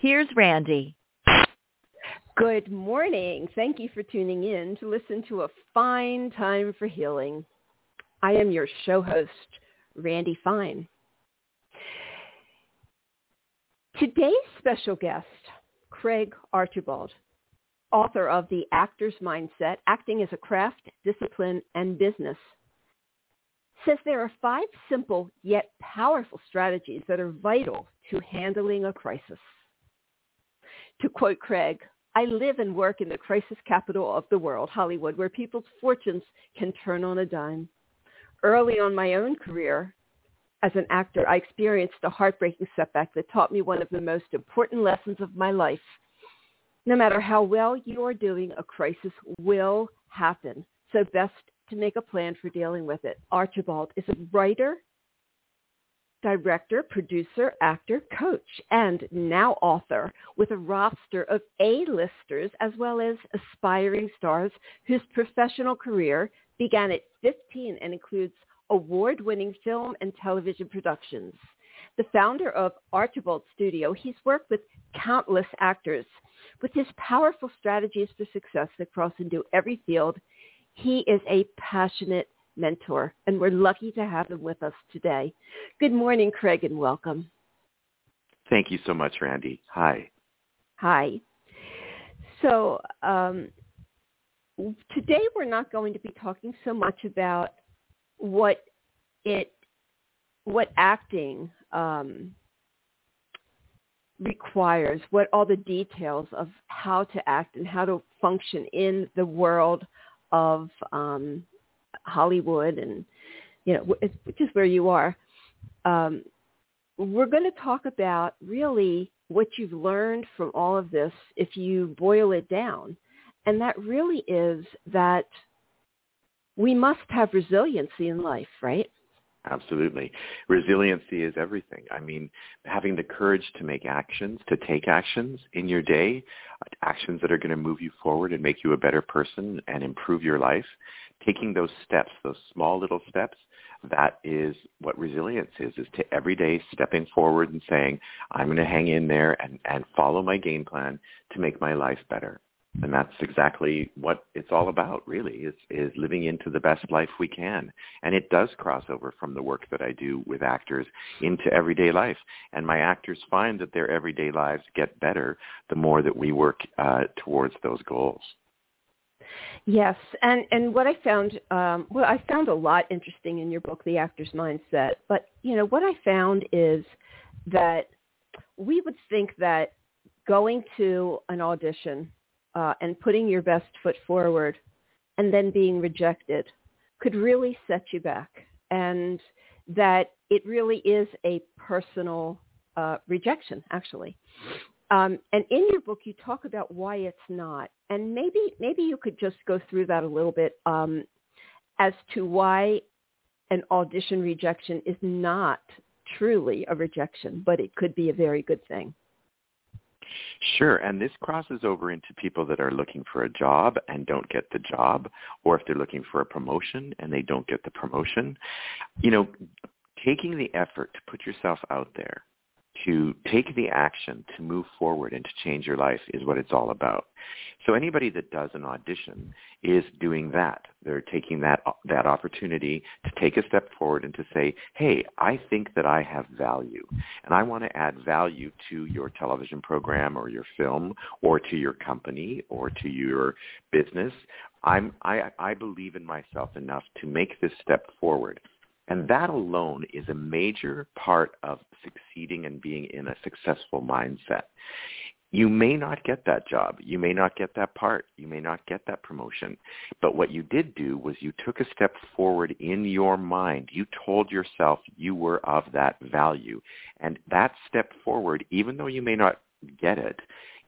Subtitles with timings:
[0.00, 0.96] here's Randy.
[2.36, 3.48] Good morning.
[3.54, 7.44] Thank you for tuning in to listen to a fine time for healing.
[8.22, 9.30] I am your show host,
[9.94, 10.88] Randy Fine.
[13.98, 15.26] Today's special guest,
[15.90, 17.10] Craig Archibald,
[17.92, 22.38] author of The Actor's Mindset, Acting as a Craft, Discipline, and Business,
[23.84, 29.38] says there are five simple yet powerful strategies that are vital to handling a crisis.
[31.00, 31.80] To quote Craig,
[32.14, 36.22] I live and work in the crisis capital of the world, Hollywood, where people's fortunes
[36.58, 37.68] can turn on a dime.
[38.42, 39.94] Early on my own career
[40.62, 44.26] as an actor, I experienced a heartbreaking setback that taught me one of the most
[44.32, 45.80] important lessons of my life.
[46.84, 50.66] No matter how well you are doing, a crisis will happen.
[50.92, 51.32] So best
[51.70, 53.20] to make a plan for dealing with it.
[53.30, 54.76] Archibald is a writer,
[56.22, 63.16] director, producer, actor, coach, and now author with a roster of A-listers as well as
[63.34, 64.52] aspiring stars
[64.86, 68.34] whose professional career began at 15 and includes
[68.70, 71.34] award-winning film and television productions.
[71.96, 74.60] The founder of Archibald Studio, he's worked with
[74.94, 76.06] countless actors.
[76.62, 80.18] With his powerful strategies for success that cross into every field,
[80.74, 85.32] he is a passionate mentor, and we're lucky to have him with us today.
[85.78, 87.30] Good morning, Craig, and welcome.
[88.48, 89.62] Thank you so much, Randy.
[89.72, 90.10] Hi.
[90.76, 91.20] Hi.
[92.42, 93.48] So um,
[94.92, 97.54] today we're not going to be talking so much about
[98.18, 98.64] what
[99.24, 99.52] it,
[100.44, 102.34] what acting um,
[104.18, 109.24] requires, what all the details of how to act and how to function in the
[109.24, 109.86] world
[110.32, 111.42] of um,
[112.04, 113.04] Hollywood and
[113.64, 115.16] you know is where you are.
[115.84, 116.22] Um,
[116.98, 121.94] we're going to talk about really what you've learned from all of this if you
[121.98, 122.96] boil it down.
[123.46, 125.24] And that really is that
[126.56, 128.90] we must have resiliency in life, right?
[129.50, 130.12] Absolutely.
[130.48, 131.84] Resiliency is everything.
[131.90, 132.28] I mean,
[132.66, 136.22] having the courage to make actions, to take actions in your day,
[136.82, 139.82] actions that are going to move you forward and make you a better person and
[139.82, 140.66] improve your life,
[141.24, 143.36] taking those steps, those small little steps,
[143.90, 147.98] that is what resilience is, is to every day stepping forward and saying,
[148.32, 150.98] I'm going to hang in there and, and follow my game plan
[151.32, 152.40] to make my life better.
[152.82, 157.08] And that's exactly what it's all about, really, is, is living into the best life
[157.18, 157.72] we can.
[158.04, 160.86] And it does cross over from the work that I do with actors
[161.20, 162.16] into everyday life.
[162.52, 165.36] And my actors find that their everyday lives get better
[165.68, 168.22] the more that we work uh, towards those goals.
[169.66, 173.60] Yes, and and what I found, um, well, I found a lot interesting in your
[173.60, 174.92] book, The Actor's Mindset.
[175.08, 176.84] But you know, what I found is
[177.46, 177.88] that
[178.56, 179.72] we would think that
[180.26, 182.10] going to an audition
[182.54, 184.58] uh, and putting your best foot forward
[185.18, 186.46] and then being rejected
[187.00, 188.30] could really set you back
[188.70, 189.20] and
[189.68, 192.40] that it really is a personal
[192.76, 194.16] uh, rejection actually
[194.90, 197.70] um, and in your book you talk about why it's not.
[197.90, 201.04] And maybe maybe you could just go through that a little bit um,
[201.78, 202.80] as to why
[203.50, 205.60] an audition rejection is not
[206.18, 208.94] truly a rejection but it could be a very good thing.
[210.56, 214.28] Sure, and this crosses over into people that are looking for a job and don't
[214.28, 215.08] get the job,
[215.44, 218.36] or if they're looking for a promotion and they don't get the promotion.
[219.00, 219.28] You know,
[220.04, 222.24] taking the effort to put yourself out there
[222.84, 226.52] to take the action to move forward and to change your life is what it's
[226.52, 227.06] all about.
[227.66, 230.66] So anybody that does an audition is doing that.
[230.82, 235.36] They're taking that that opportunity to take a step forward and to say, "Hey, I
[235.50, 236.86] think that I have value,
[237.24, 241.56] and I want to add value to your television program or your film or to
[241.56, 243.34] your company or to your
[243.70, 244.14] business.
[244.64, 248.40] I'm I I believe in myself enough to make this step forward."
[248.90, 254.42] And that alone is a major part of succeeding and being in a successful mindset.
[255.32, 256.78] You may not get that job.
[256.80, 258.06] You may not get that part.
[258.16, 259.56] You may not get that promotion.
[260.02, 263.68] But what you did do was you took a step forward in your mind.
[263.72, 266.60] You told yourself you were of that value.
[266.98, 269.40] And that step forward, even though you may not
[269.80, 270.18] get it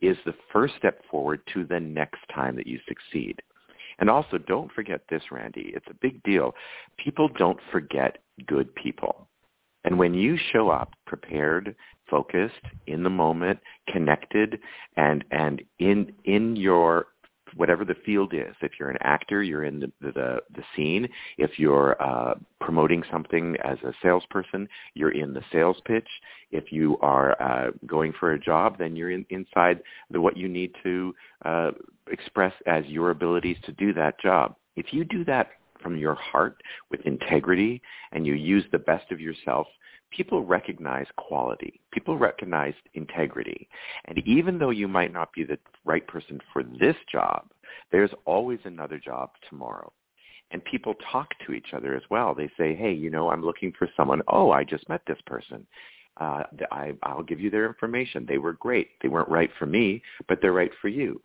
[0.00, 3.42] is the first step forward to the next time that you succeed.
[3.98, 5.72] And also, don't forget this, Randy.
[5.74, 6.54] It's a big deal.
[6.96, 9.28] People don't forget good people.
[9.84, 11.74] And when you show up prepared,
[12.08, 12.54] focused,
[12.86, 13.58] in the moment,
[13.88, 14.60] connected,
[14.96, 17.06] and and in in your
[17.56, 18.54] whatever the field is.
[18.60, 21.08] If you're an actor, you're in the the, the scene.
[21.38, 26.08] If you're uh, promoting something as a salesperson, you're in the sales pitch.
[26.50, 30.48] If you are uh, going for a job, then you're in, inside the what you
[30.48, 31.14] need to
[31.44, 31.70] uh,
[32.10, 34.56] express as your abilities to do that job.
[34.76, 35.50] If you do that
[35.82, 37.82] from your heart with integrity
[38.12, 39.66] and you use the best of yourself,
[40.10, 41.80] people recognize quality.
[41.92, 43.68] People recognize integrity.
[44.06, 47.46] And even though you might not be the right person for this job,
[47.90, 49.92] there's always another job tomorrow.
[50.50, 52.34] And people talk to each other as well.
[52.34, 54.20] They say, hey, you know, I'm looking for someone.
[54.28, 55.66] Oh, I just met this person.
[56.20, 58.26] Uh, I, I'll give you their information.
[58.28, 58.90] They were great.
[59.00, 61.22] They weren't right for me, but they're right for you.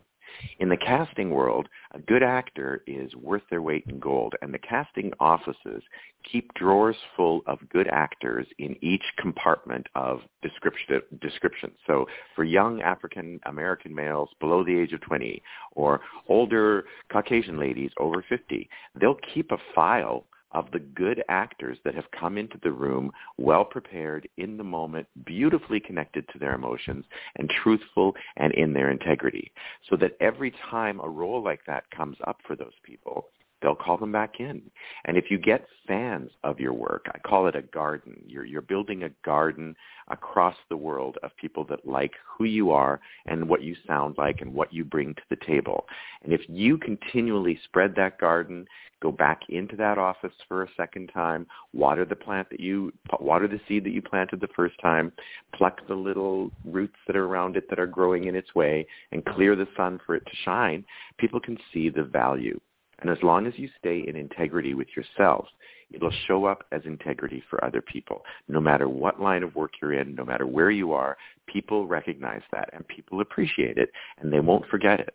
[0.60, 4.60] In the casting world, a good actor is worth their weight in gold, and the
[4.60, 5.84] casting offices
[6.30, 11.02] keep drawers full of good actors in each compartment of description.
[11.22, 11.72] description.
[11.86, 15.42] So for young African American males below the age of 20
[15.72, 18.70] or older Caucasian ladies over 50,
[19.00, 23.66] they'll keep a file of the good actors that have come into the room well
[23.66, 27.06] prepared, in the moment, beautifully connected to their emotions,
[27.38, 29.52] and truthful and in their integrity.
[29.90, 33.30] So that every time a role like that comes up for those people,
[33.62, 34.62] they'll call them back in.
[35.06, 38.22] And if you get fans of your work, I call it a garden.
[38.28, 39.76] You're, you're building a garden
[40.10, 44.42] across the world of people that like who you are and what you sound like
[44.42, 45.86] and what you bring to the table.
[46.24, 48.68] And if you continually spread that garden,
[49.02, 53.48] go back into that office for a second time, water the plant that you, water
[53.48, 55.12] the seed that you planted the first time,
[55.54, 59.26] pluck the little roots that are around it that are growing in its way, and
[59.26, 60.84] clear the sun for it to shine,
[61.18, 62.60] people can see the value
[63.00, 65.48] and as long as you stay in integrity with yourself,
[65.92, 68.24] it'll show up as integrity for other people.
[68.48, 72.42] No matter what line of work you're in, no matter where you are, people recognize
[72.52, 73.90] that and people appreciate it
[74.20, 75.14] and they won't forget it.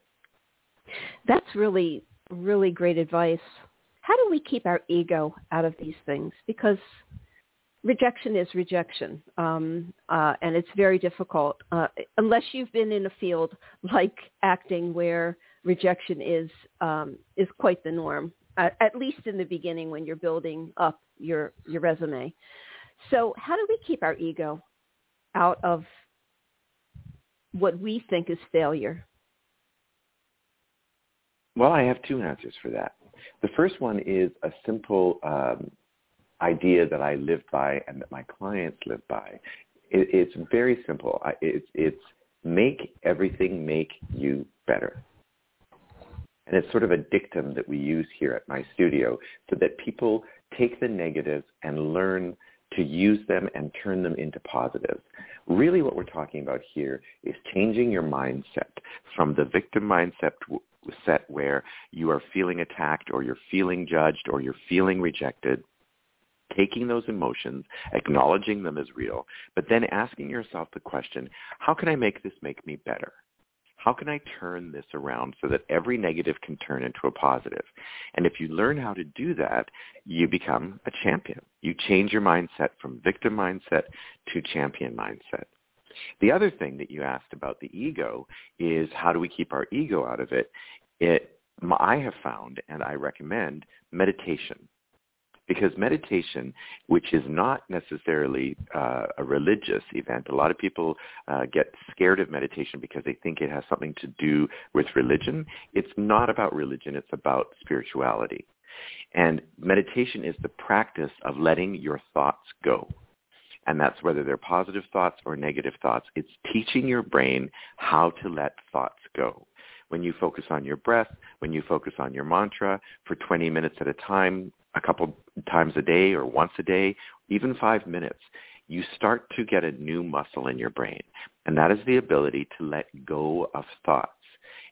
[1.27, 3.41] That's really, really great advice.
[4.01, 6.33] How do we keep our ego out of these things?
[6.47, 6.79] Because
[7.85, 11.89] rejection is rejection, um, uh, and it's very difficult uh,
[12.19, 13.57] unless you've been in a field
[13.93, 16.51] like acting where rejection is
[16.81, 21.01] um, is quite the norm, uh, at least in the beginning when you're building up
[21.19, 22.33] your your resume.
[23.11, 24.63] So, how do we keep our ego
[25.35, 25.85] out of
[27.53, 29.05] what we think is failure?
[31.57, 32.95] Well, I have two answers for that.
[33.43, 35.71] The first one is a simple um,
[36.41, 39.39] idea that I live by and that my clients live by.
[39.91, 41.21] It, it's very simple.
[41.43, 42.01] It's, it's
[42.43, 45.03] make everything make you better.
[46.53, 49.19] And it's sort of a dictum that we use here at my studio
[49.51, 50.23] so that people
[50.59, 52.37] take the negatives and learn
[52.77, 55.01] to use them and turn them into positives.
[55.47, 58.71] Really what we're talking about here is changing your mindset
[59.17, 60.33] from the victim mindset
[61.07, 65.63] set where you are feeling attacked or you're feeling judged or you're feeling rejected
[66.57, 67.65] taking those emotions,
[67.95, 71.27] acknowledging them as real, but then asking yourself the question,
[71.59, 73.13] how can I make this make me better?
[73.85, 77.65] How can I turn this around so that every negative can turn into a positive?
[78.15, 79.71] And if you learn how to do that,
[80.05, 81.41] you become a champion.
[81.63, 83.83] You change your mindset from victim mindset
[84.33, 85.45] to champion mindset.
[86.21, 88.27] The other thing that you asked about the ego
[88.61, 90.51] is how do we keep our ego out of it?
[91.01, 91.39] It
[91.79, 94.69] I have found and I recommend meditation
[95.49, 96.53] because meditation,
[96.87, 100.95] which is not necessarily uh, a religious event, a lot of people
[101.29, 105.45] uh, get scared of meditation because they think it has something to do with religion.
[105.75, 106.97] It's not about religion.
[106.97, 108.47] It's about spirituality.
[109.15, 112.89] And meditation is the practice of letting your thoughts go.
[113.67, 116.07] And that's whether they're positive thoughts or negative thoughts.
[116.17, 119.47] It's teaching your brain how to let thoughts go
[119.89, 123.77] when you focus on your breath, when you focus on your mantra for 20 minutes
[123.79, 125.17] at a time, a couple
[125.51, 126.97] times a day or once a day,
[127.29, 128.21] even five minutes,
[128.69, 131.01] you start to get a new muscle in your brain.
[131.47, 134.11] And that is the ability to let go of thoughts.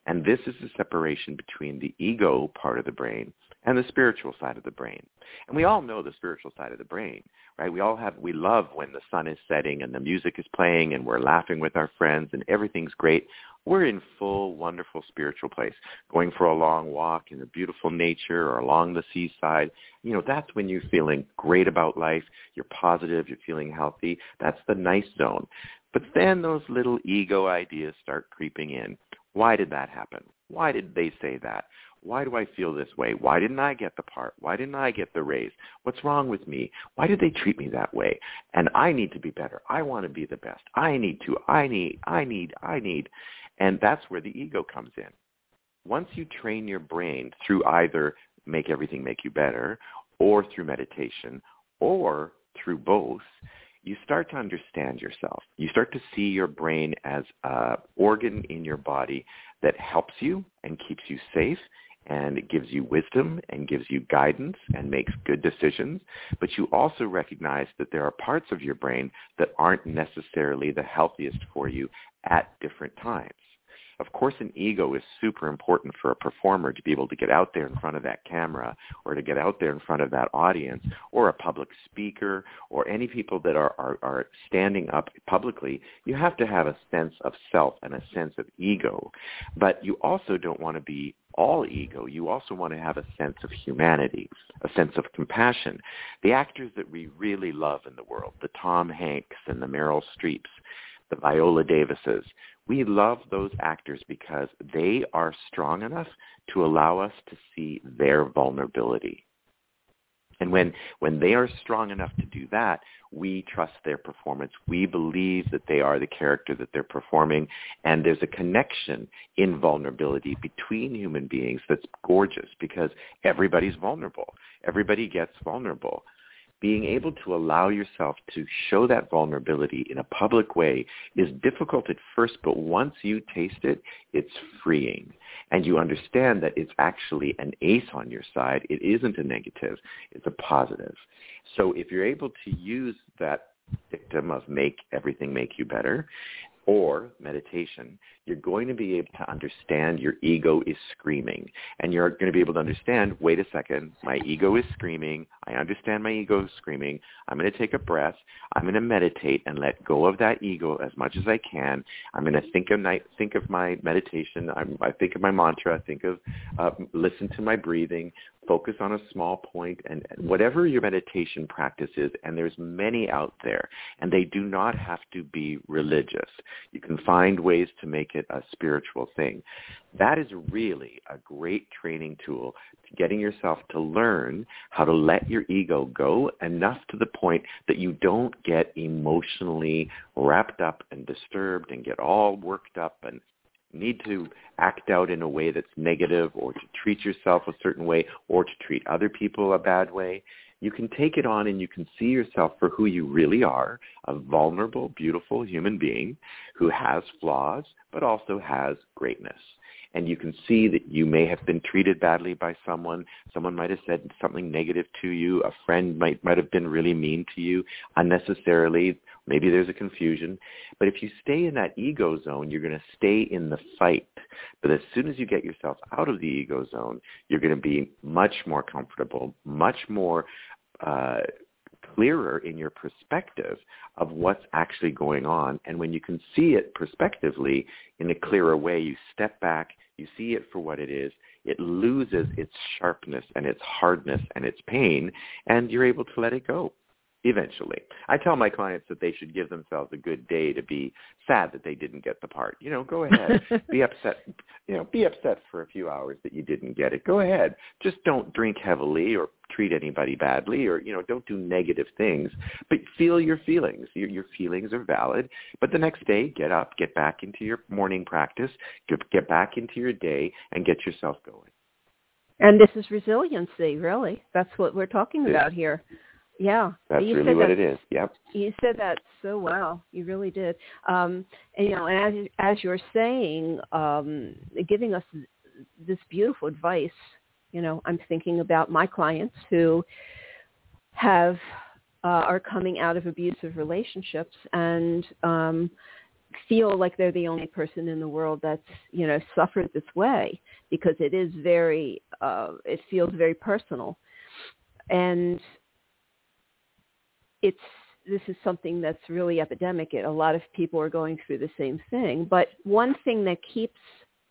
[0.06, 3.32] And this is the separation between the ego part of the brain
[3.64, 5.04] and the spiritual side of the brain.
[5.46, 7.22] And we all know the spiritual side of the brain,
[7.58, 7.72] right?
[7.72, 10.94] We all have, we love when the sun is setting and the music is playing
[10.94, 13.26] and we're laughing with our friends and everything's great
[13.66, 15.74] we're in full wonderful spiritual place
[16.10, 19.70] going for a long walk in the beautiful nature or along the seaside
[20.02, 22.24] you know that's when you're feeling great about life
[22.54, 25.46] you're positive you're feeling healthy that's the nice zone
[25.92, 28.96] But then those little ego ideas start creeping in.
[29.32, 30.22] Why did that happen?
[30.48, 31.64] Why did they say that?
[32.02, 33.12] Why do I feel this way?
[33.12, 34.34] Why didn't I get the part?
[34.38, 35.52] Why didn't I get the raise?
[35.82, 36.72] What's wrong with me?
[36.94, 38.18] Why did they treat me that way?
[38.54, 39.60] And I need to be better.
[39.68, 40.62] I want to be the best.
[40.74, 41.36] I need to.
[41.46, 41.98] I need.
[42.04, 42.54] I need.
[42.62, 43.08] I need.
[43.60, 45.08] And that's where the ego comes in.
[45.86, 48.14] Once you train your brain through either
[48.46, 49.78] make everything make you better
[50.18, 51.40] or through meditation
[51.78, 53.20] or through both,
[53.82, 55.42] you start to understand yourself.
[55.56, 59.24] You start to see your brain as an organ in your body
[59.62, 61.58] that helps you and keeps you safe
[62.06, 66.00] and it gives you wisdom and gives you guidance and makes good decisions.
[66.40, 70.82] But you also recognize that there are parts of your brain that aren't necessarily the
[70.82, 71.88] healthiest for you
[72.24, 73.30] at different times.
[74.00, 77.30] Of course, an ego is super important for a performer to be able to get
[77.30, 80.10] out there in front of that camera or to get out there in front of
[80.10, 85.10] that audience or a public speaker or any people that are, are, are standing up
[85.26, 85.82] publicly.
[86.06, 89.12] You have to have a sense of self and a sense of ego.
[89.54, 92.06] But you also don't want to be all ego.
[92.06, 94.30] You also want to have a sense of humanity,
[94.62, 95.78] a sense of compassion.
[96.22, 100.02] The actors that we really love in the world, the Tom Hanks and the Meryl
[100.18, 100.48] Streeps,
[101.10, 102.24] the Viola Davises,
[102.70, 106.06] we love those actors because they are strong enough
[106.52, 109.26] to allow us to see their vulnerability.
[110.38, 112.78] And when, when they are strong enough to do that,
[113.10, 114.52] we trust their performance.
[114.68, 117.48] We believe that they are the character that they're performing.
[117.82, 122.90] And there's a connection in vulnerability between human beings that's gorgeous because
[123.24, 124.32] everybody's vulnerable.
[124.64, 126.04] Everybody gets vulnerable
[126.60, 130.84] being able to allow yourself to show that vulnerability in a public way
[131.16, 135.12] is difficult at first, but once you taste it, it's freeing.
[135.50, 138.66] And you understand that it's actually an ace on your side.
[138.68, 139.78] It isn't a negative.
[140.12, 140.94] It's a positive.
[141.56, 143.48] So if you're able to use that
[143.90, 146.08] dictum of make everything make you better
[146.70, 151.50] or meditation, you're going to be able to understand your ego is screaming.
[151.80, 155.26] And you're going to be able to understand, wait a second, my ego is screaming.
[155.48, 157.00] I understand my ego is screaming.
[157.26, 158.14] I'm going to take a breath.
[158.54, 161.84] I'm going to meditate and let go of that ego as much as I can.
[162.14, 164.48] I'm going to think of, my, think of my meditation.
[164.54, 165.74] I'm, I think of my mantra.
[165.74, 166.20] I think of,
[166.56, 168.12] uh, listen to my breathing
[168.50, 173.32] focus on a small point and whatever your meditation practice is and there's many out
[173.44, 173.68] there
[174.00, 176.28] and they do not have to be religious.
[176.72, 179.40] You can find ways to make it a spiritual thing.
[179.96, 182.56] That is really a great training tool
[182.88, 187.44] to getting yourself to learn how to let your ego go enough to the point
[187.68, 193.20] that you don't get emotionally wrapped up and disturbed and get all worked up and
[193.72, 197.86] need to act out in a way that's negative or to treat yourself a certain
[197.86, 200.22] way or to treat other people a bad way.
[200.60, 203.80] You can take it on and you can see yourself for who you really are,
[204.06, 206.16] a vulnerable, beautiful human being
[206.54, 209.40] who has flaws but also has greatness
[209.94, 213.04] and you can see that you may have been treated badly by someone.
[213.34, 215.42] Someone might have said something negative to you.
[215.42, 217.64] A friend might might have been really mean to you
[217.96, 218.98] unnecessarily.
[219.26, 220.38] Maybe there's a confusion.
[220.78, 224.08] But if you stay in that ego zone, you're going to stay in the fight.
[224.62, 227.60] But as soon as you get yourself out of the ego zone, you're going to
[227.60, 230.24] be much more comfortable, much more
[230.84, 231.20] uh,
[231.94, 233.58] clearer in your perspective
[233.96, 235.60] of what's actually going on.
[235.64, 237.66] And when you can see it prospectively
[237.98, 241.12] in a clearer way, you step back, you see it for what it is,
[241.44, 245.10] it loses its sharpness and its hardness and its pain,
[245.46, 246.72] and you're able to let it go
[247.24, 247.78] eventually.
[248.08, 250.92] I tell my clients that they should give themselves a good day to be
[251.26, 252.56] sad that they didn't get the part.
[252.60, 253.42] You know, go ahead.
[253.70, 254.24] be upset,
[254.66, 257.04] you know, be upset for a few hours that you didn't get it.
[257.04, 257.56] Go ahead.
[257.82, 262.30] Just don't drink heavily or treat anybody badly or, you know, don't do negative things,
[262.68, 263.88] but feel your feelings.
[263.94, 265.28] Your, your feelings are valid.
[265.60, 268.50] But the next day, get up, get back into your morning practice,
[268.88, 271.50] get, get back into your day and get yourself going.
[272.40, 274.22] And this is resiliency, really.
[274.32, 275.82] That's what we're talking about here.
[276.40, 277.78] Yeah, that's you really what that, it is.
[277.90, 278.14] Yep.
[278.32, 279.84] You said that so well.
[279.92, 280.56] You really did.
[280.88, 281.26] Um,
[281.58, 284.34] and, you know, and as as you're saying, um,
[284.66, 285.02] giving us
[285.86, 286.90] this beautiful advice.
[287.52, 289.84] You know, I'm thinking about my clients who
[290.92, 291.36] have
[292.04, 295.70] uh, are coming out of abusive relationships and um,
[296.48, 300.40] feel like they're the only person in the world that's you know suffered this way
[300.70, 303.98] because it is very uh, it feels very personal
[304.88, 305.40] and
[307.42, 307.58] it's
[308.08, 309.92] this is something that's really epidemic.
[309.92, 312.24] A lot of people are going through the same thing.
[312.24, 313.78] But one thing that keeps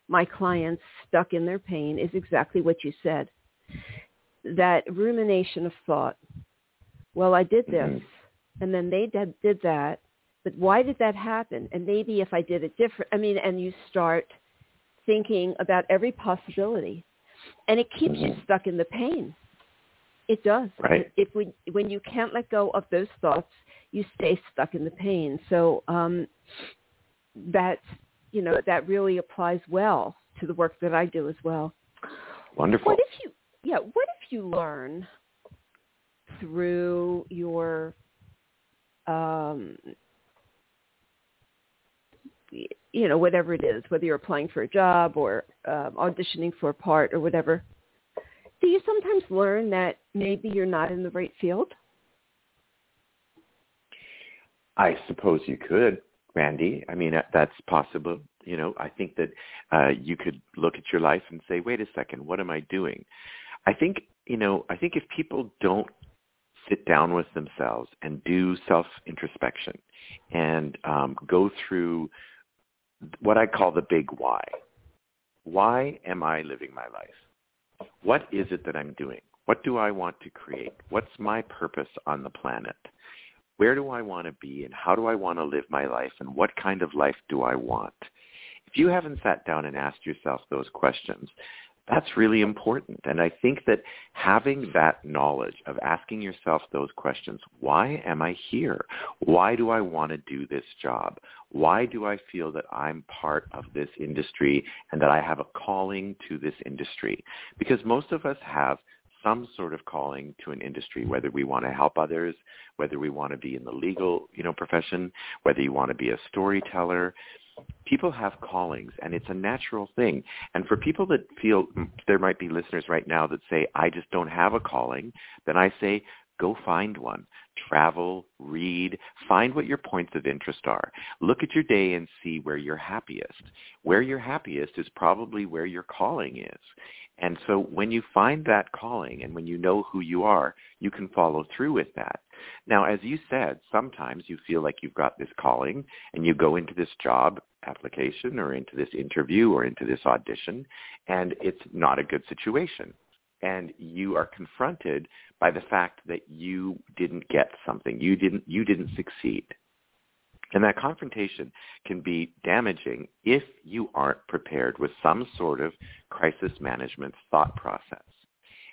[0.08, 3.30] my clients stuck in their pain is exactly what you said.
[4.44, 6.16] That rumination of thought.
[7.14, 8.62] Well, I did this, mm-hmm.
[8.62, 10.00] and then they did, did that,
[10.44, 11.68] but why did that happen?
[11.72, 14.26] And maybe if I did it different, I mean, and you start
[15.06, 17.04] thinking about every possibility,
[17.68, 18.26] and it keeps mm-hmm.
[18.26, 19.34] you stuck in the pain.
[20.30, 20.68] It does.
[20.78, 21.10] Right.
[21.16, 23.50] If we, when you can't let go of those thoughts,
[23.90, 25.40] you stay stuck in the pain.
[25.48, 26.28] So um,
[27.34, 27.80] that
[28.30, 31.74] you know that really applies well to the work that I do as well.
[32.54, 32.92] Wonderful.
[32.92, 33.32] What if you
[33.64, 35.04] yeah, what if you learn
[36.38, 37.92] through your
[39.08, 39.76] um,
[42.52, 46.68] you know whatever it is, whether you're applying for a job or um, auditioning for
[46.68, 47.64] a part or whatever,
[48.60, 51.72] do you sometimes learn that maybe you're not in the right field?
[54.76, 56.00] I suppose you could,
[56.34, 56.84] Randy.
[56.88, 58.18] I mean, that's possible.
[58.44, 59.30] You know, I think that
[59.72, 62.60] uh, you could look at your life and say, wait a second, what am I
[62.70, 63.04] doing?
[63.66, 65.86] I think, you know, I think if people don't
[66.68, 69.76] sit down with themselves and do self-introspection
[70.32, 72.08] and um, go through
[73.20, 74.42] what I call the big why.
[75.44, 77.08] Why am I living my life?
[78.02, 79.20] What is it that I'm doing?
[79.46, 80.72] What do I want to create?
[80.90, 82.76] What's my purpose on the planet?
[83.56, 86.12] Where do I want to be and how do I want to live my life
[86.20, 87.94] and what kind of life do I want?
[88.66, 91.28] If you haven't sat down and asked yourself those questions,
[91.90, 93.00] that's really important.
[93.04, 93.82] And I think that
[94.12, 98.84] having that knowledge of asking yourself those questions, why am I here?
[99.18, 101.18] Why do I want to do this job?
[101.50, 105.44] Why do I feel that I'm part of this industry and that I have a
[105.44, 107.24] calling to this industry?
[107.58, 108.78] Because most of us have
[109.22, 112.34] some sort of calling to an industry, whether we want to help others,
[112.76, 115.94] whether we want to be in the legal, you know, profession, whether you want to
[115.94, 117.14] be a storyteller,
[117.84, 120.22] people have callings and it's a natural thing.
[120.54, 123.90] And for people that feel mm, there might be listeners right now that say, I
[123.90, 125.12] just don't have a calling,
[125.46, 126.04] then I say,
[126.40, 127.26] go find one.
[127.68, 130.90] Travel, read, find what your points of interest are.
[131.20, 133.42] Look at your day and see where you're happiest.
[133.82, 136.60] Where you're happiest is probably where your calling is.
[137.18, 140.90] And so when you find that calling and when you know who you are, you
[140.90, 142.20] can follow through with that.
[142.66, 146.56] Now, as you said, sometimes you feel like you've got this calling and you go
[146.56, 150.66] into this job application or into this interview or into this audition
[151.08, 152.94] and it's not a good situation.
[153.42, 155.08] And you are confronted
[155.40, 158.00] by the fact that you didn't get something.
[158.00, 159.44] You didn't, you didn't succeed.
[160.52, 161.52] And that confrontation
[161.86, 165.72] can be damaging if you aren't prepared with some sort of
[166.10, 168.02] crisis management thought process.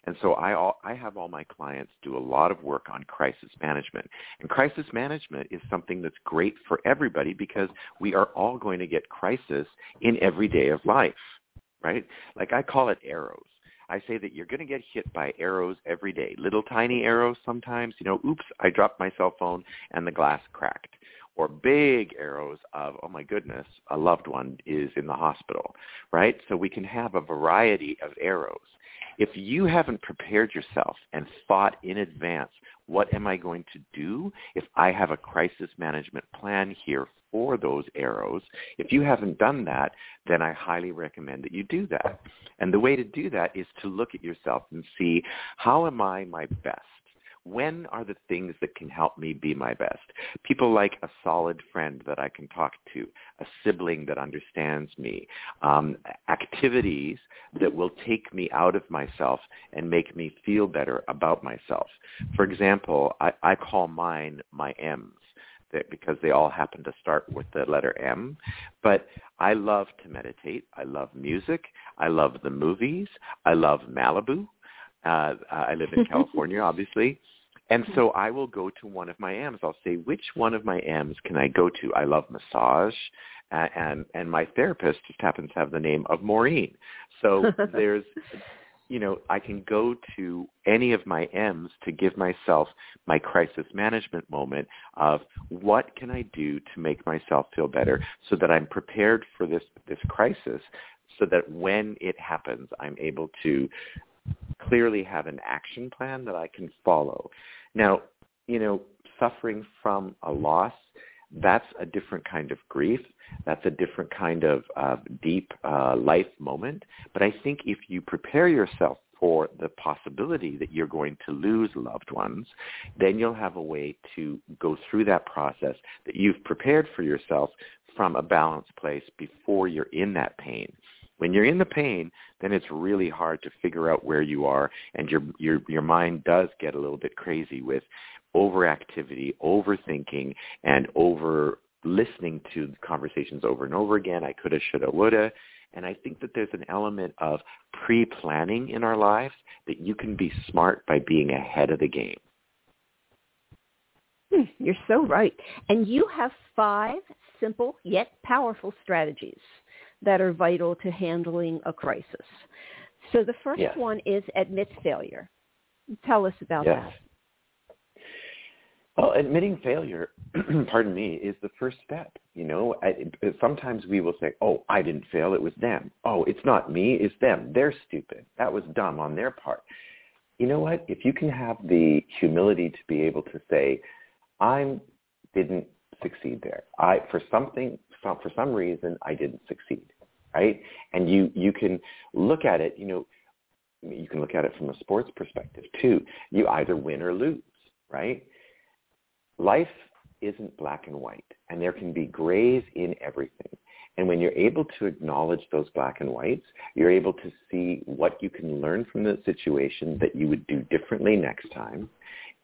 [0.06, 3.04] And so I, all, I have all my clients do a lot of work on
[3.04, 4.10] crisis management.
[4.40, 8.88] And crisis management is something that's great for everybody because we are all going to
[8.88, 9.68] get crisis
[10.02, 11.14] in every day of life,
[11.84, 12.06] right?
[12.36, 13.42] Like I call it arrows.
[13.90, 17.38] I say that you're going to get hit by arrows every day, little tiny arrows
[17.46, 17.96] sometimes.
[18.00, 20.96] You know, oops, I dropped my cell phone and the glass cracked
[21.38, 25.76] or big arrows of, oh my goodness, a loved one is in the hospital,
[26.12, 26.36] right?
[26.50, 28.58] So we can have a variety of arrows.
[29.18, 32.52] If you haven't prepared yourself and thought in advance,
[32.86, 37.58] what am I going to do if I have a crisis management plan here for
[37.58, 38.42] those arrows?
[38.78, 39.92] If you haven't done that,
[40.28, 42.22] then I highly recommend that you do that.
[42.60, 45.24] And the way to do that is to look at yourself and see,
[45.58, 46.82] how am I my best?
[47.50, 50.00] When are the things that can help me be my best?
[50.44, 53.08] People like a solid friend that I can talk to,
[53.40, 55.28] a sibling that understands me,
[55.62, 55.98] um,
[56.30, 57.18] activities
[57.60, 59.40] that will take me out of myself
[59.74, 61.88] and make me feel better about myself.
[62.36, 65.14] For example, I, I call mine my M's
[65.74, 68.38] that because they all happen to start with the letter M.
[68.84, 69.08] But
[69.40, 70.66] I love to meditate.
[70.76, 71.66] I love music.
[71.98, 73.08] I love the movies.
[73.46, 74.48] I love Malibu.
[75.06, 77.20] Uh, I live in California, obviously.
[77.70, 79.60] And so I will go to one of my M's.
[79.62, 81.94] I'll say, which one of my M's can I go to?
[81.96, 82.96] I love massage,
[83.52, 86.74] uh, and and my therapist just happens to have the name of Maureen.
[87.22, 88.06] So there's,
[88.88, 92.70] you know, I can go to any of my M's to give myself
[93.06, 98.38] my crisis management moment of what can I do to make myself feel better so
[98.38, 100.62] that I'm prepared for this this crisis
[101.20, 103.70] so that when it happens, I'm able to
[104.60, 107.30] clearly have an action plan that I can follow.
[107.74, 108.02] Now,
[108.48, 108.82] you know,
[109.20, 110.74] suffering from a loss,
[111.42, 113.02] that's a different kind of grief.
[113.46, 116.84] That's a different kind of uh, deep uh, life moment.
[117.14, 121.70] But I think if you prepare yourself for the possibility that you're going to lose
[121.76, 122.46] loved ones,
[122.98, 127.50] then you'll have a way to go through that process that you've prepared for yourself
[127.96, 130.72] from a balanced place before you're in that pain.
[131.18, 134.70] When you're in the pain, then it's really hard to figure out where you are,
[134.96, 137.84] and your your your mind does get a little bit crazy with,
[138.36, 144.24] overactivity, overthinking, and over listening to conversations over and over again.
[144.24, 145.32] I coulda, shoulda, woulda.
[145.74, 147.40] And I think that there's an element of
[147.86, 149.34] pre-planning in our lives
[149.68, 152.18] that you can be smart by being ahead of the game.
[154.34, 155.34] Hmm, you're so right.
[155.70, 157.00] And you have five
[157.40, 159.40] simple yet powerful strategies
[160.02, 162.26] that are vital to handling a crisis.
[163.12, 163.76] So the first yes.
[163.76, 165.30] one is admit failure.
[166.06, 166.84] Tell us about yes.
[166.84, 166.94] that.
[168.98, 170.10] Well, admitting failure,
[170.72, 172.12] pardon me, is the first step.
[172.34, 172.94] You know, I,
[173.40, 176.96] sometimes we will say, "Oh, I didn't fail; it was them." Oh, it's not me;
[176.96, 177.52] it's them.
[177.54, 178.26] They're stupid.
[178.40, 179.62] That was dumb on their part.
[180.40, 180.84] You know what?
[180.88, 183.82] If you can have the humility to be able to say,
[184.40, 184.80] "I
[185.36, 185.68] didn't
[186.02, 186.64] succeed there.
[186.80, 189.86] I for something, for some reason, I didn't succeed."
[190.34, 190.62] Right?
[190.94, 191.80] And you you can
[192.14, 192.76] look at it.
[192.78, 193.08] You know,
[193.82, 196.06] you can look at it from a sports perspective too.
[196.32, 197.42] You either win or lose.
[197.90, 198.24] Right?
[199.38, 199.68] life
[200.22, 203.56] isn't black and white, and there can be grays in everything.
[203.98, 208.22] And when you're able to acknowledge those black and whites, you're able to see what
[208.22, 211.90] you can learn from the situation that you would do differently next time.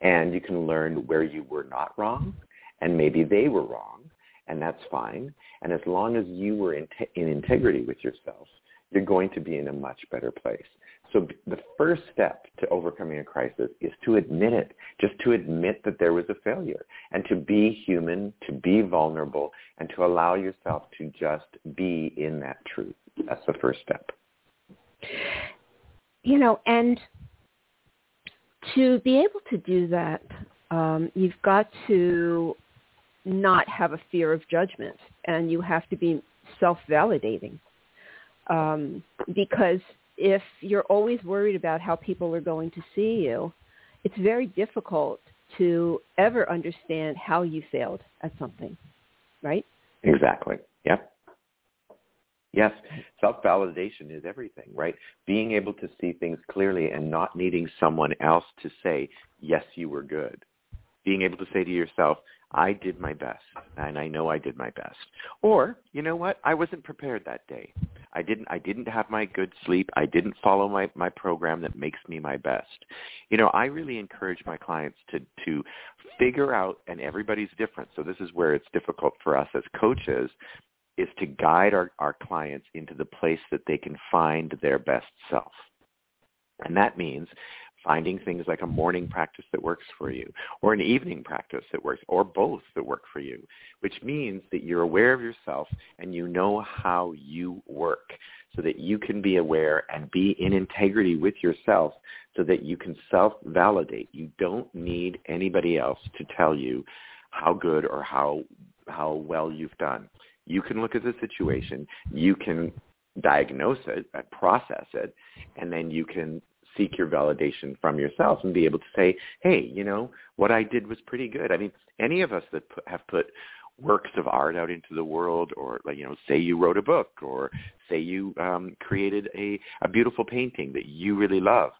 [0.01, 2.35] And you can learn where you were not wrong,
[2.81, 4.02] and maybe they were wrong,
[4.47, 5.33] and that's fine.
[5.61, 8.47] And as long as you were in, in integrity with yourself,
[8.91, 10.61] you're going to be in a much better place.
[11.11, 15.81] So the first step to overcoming a crisis is to admit it, just to admit
[15.85, 20.33] that there was a failure and to be human, to be vulnerable, and to allow
[20.33, 22.95] yourself to just be in that truth.
[23.27, 24.09] That's the first step.
[26.23, 26.99] You know, and
[28.73, 30.23] to be able to do that,
[30.71, 32.55] um, you've got to
[33.25, 36.21] not have a fear of judgment, and you have to be
[36.59, 37.57] self-validating
[38.47, 39.79] um, because
[40.17, 43.51] if you're always worried about how people are going to see you,
[44.03, 45.19] it's very difficult
[45.57, 48.75] to ever understand how you failed at something,
[49.41, 49.65] right?
[50.03, 50.57] Exactly.
[50.85, 51.09] Yep.
[52.51, 52.71] Yes,
[53.19, 54.93] self-validation is everything, right?
[55.25, 59.09] Being able to see things clearly and not needing someone else to say,
[59.39, 60.43] yes, you were good.
[61.03, 62.19] Being able to say to yourself,
[62.53, 63.43] I did my best,
[63.77, 64.97] and I know I did my best.
[65.41, 66.39] Or, you know what?
[66.43, 67.73] I wasn't prepared that day.
[68.13, 69.89] I didn't I didn't have my good sleep.
[69.95, 72.85] I didn't follow my my program that makes me my best.
[73.29, 75.63] You know, I really encourage my clients to to
[76.19, 77.89] figure out and everybody's different.
[77.95, 80.29] So this is where it's difficult for us as coaches
[80.97, 85.07] is to guide our, our clients into the place that they can find their best
[85.29, 85.51] self.
[86.65, 87.27] And that means
[87.83, 91.83] finding things like a morning practice that works for you or an evening practice that
[91.83, 93.41] works or both that work for you,
[93.81, 95.67] which means that you're aware of yourself
[95.99, 98.13] and you know how you work
[98.55, 101.93] so that you can be aware and be in integrity with yourself
[102.35, 104.09] so that you can self-validate.
[104.11, 106.83] You don't need anybody else to tell you
[107.31, 108.43] how good or how
[108.87, 110.09] how well you've done.
[110.45, 112.71] You can look at the situation, you can
[113.21, 115.15] diagnose it, process it,
[115.55, 116.41] and then you can
[116.77, 120.63] seek your validation from yourself and be able to say, hey, you know, what I
[120.63, 121.51] did was pretty good.
[121.51, 123.27] I mean, any of us that put, have put
[123.81, 126.81] works of art out into the world or like you know say you wrote a
[126.81, 127.49] book or
[127.89, 131.71] say you um created a a beautiful painting that you really love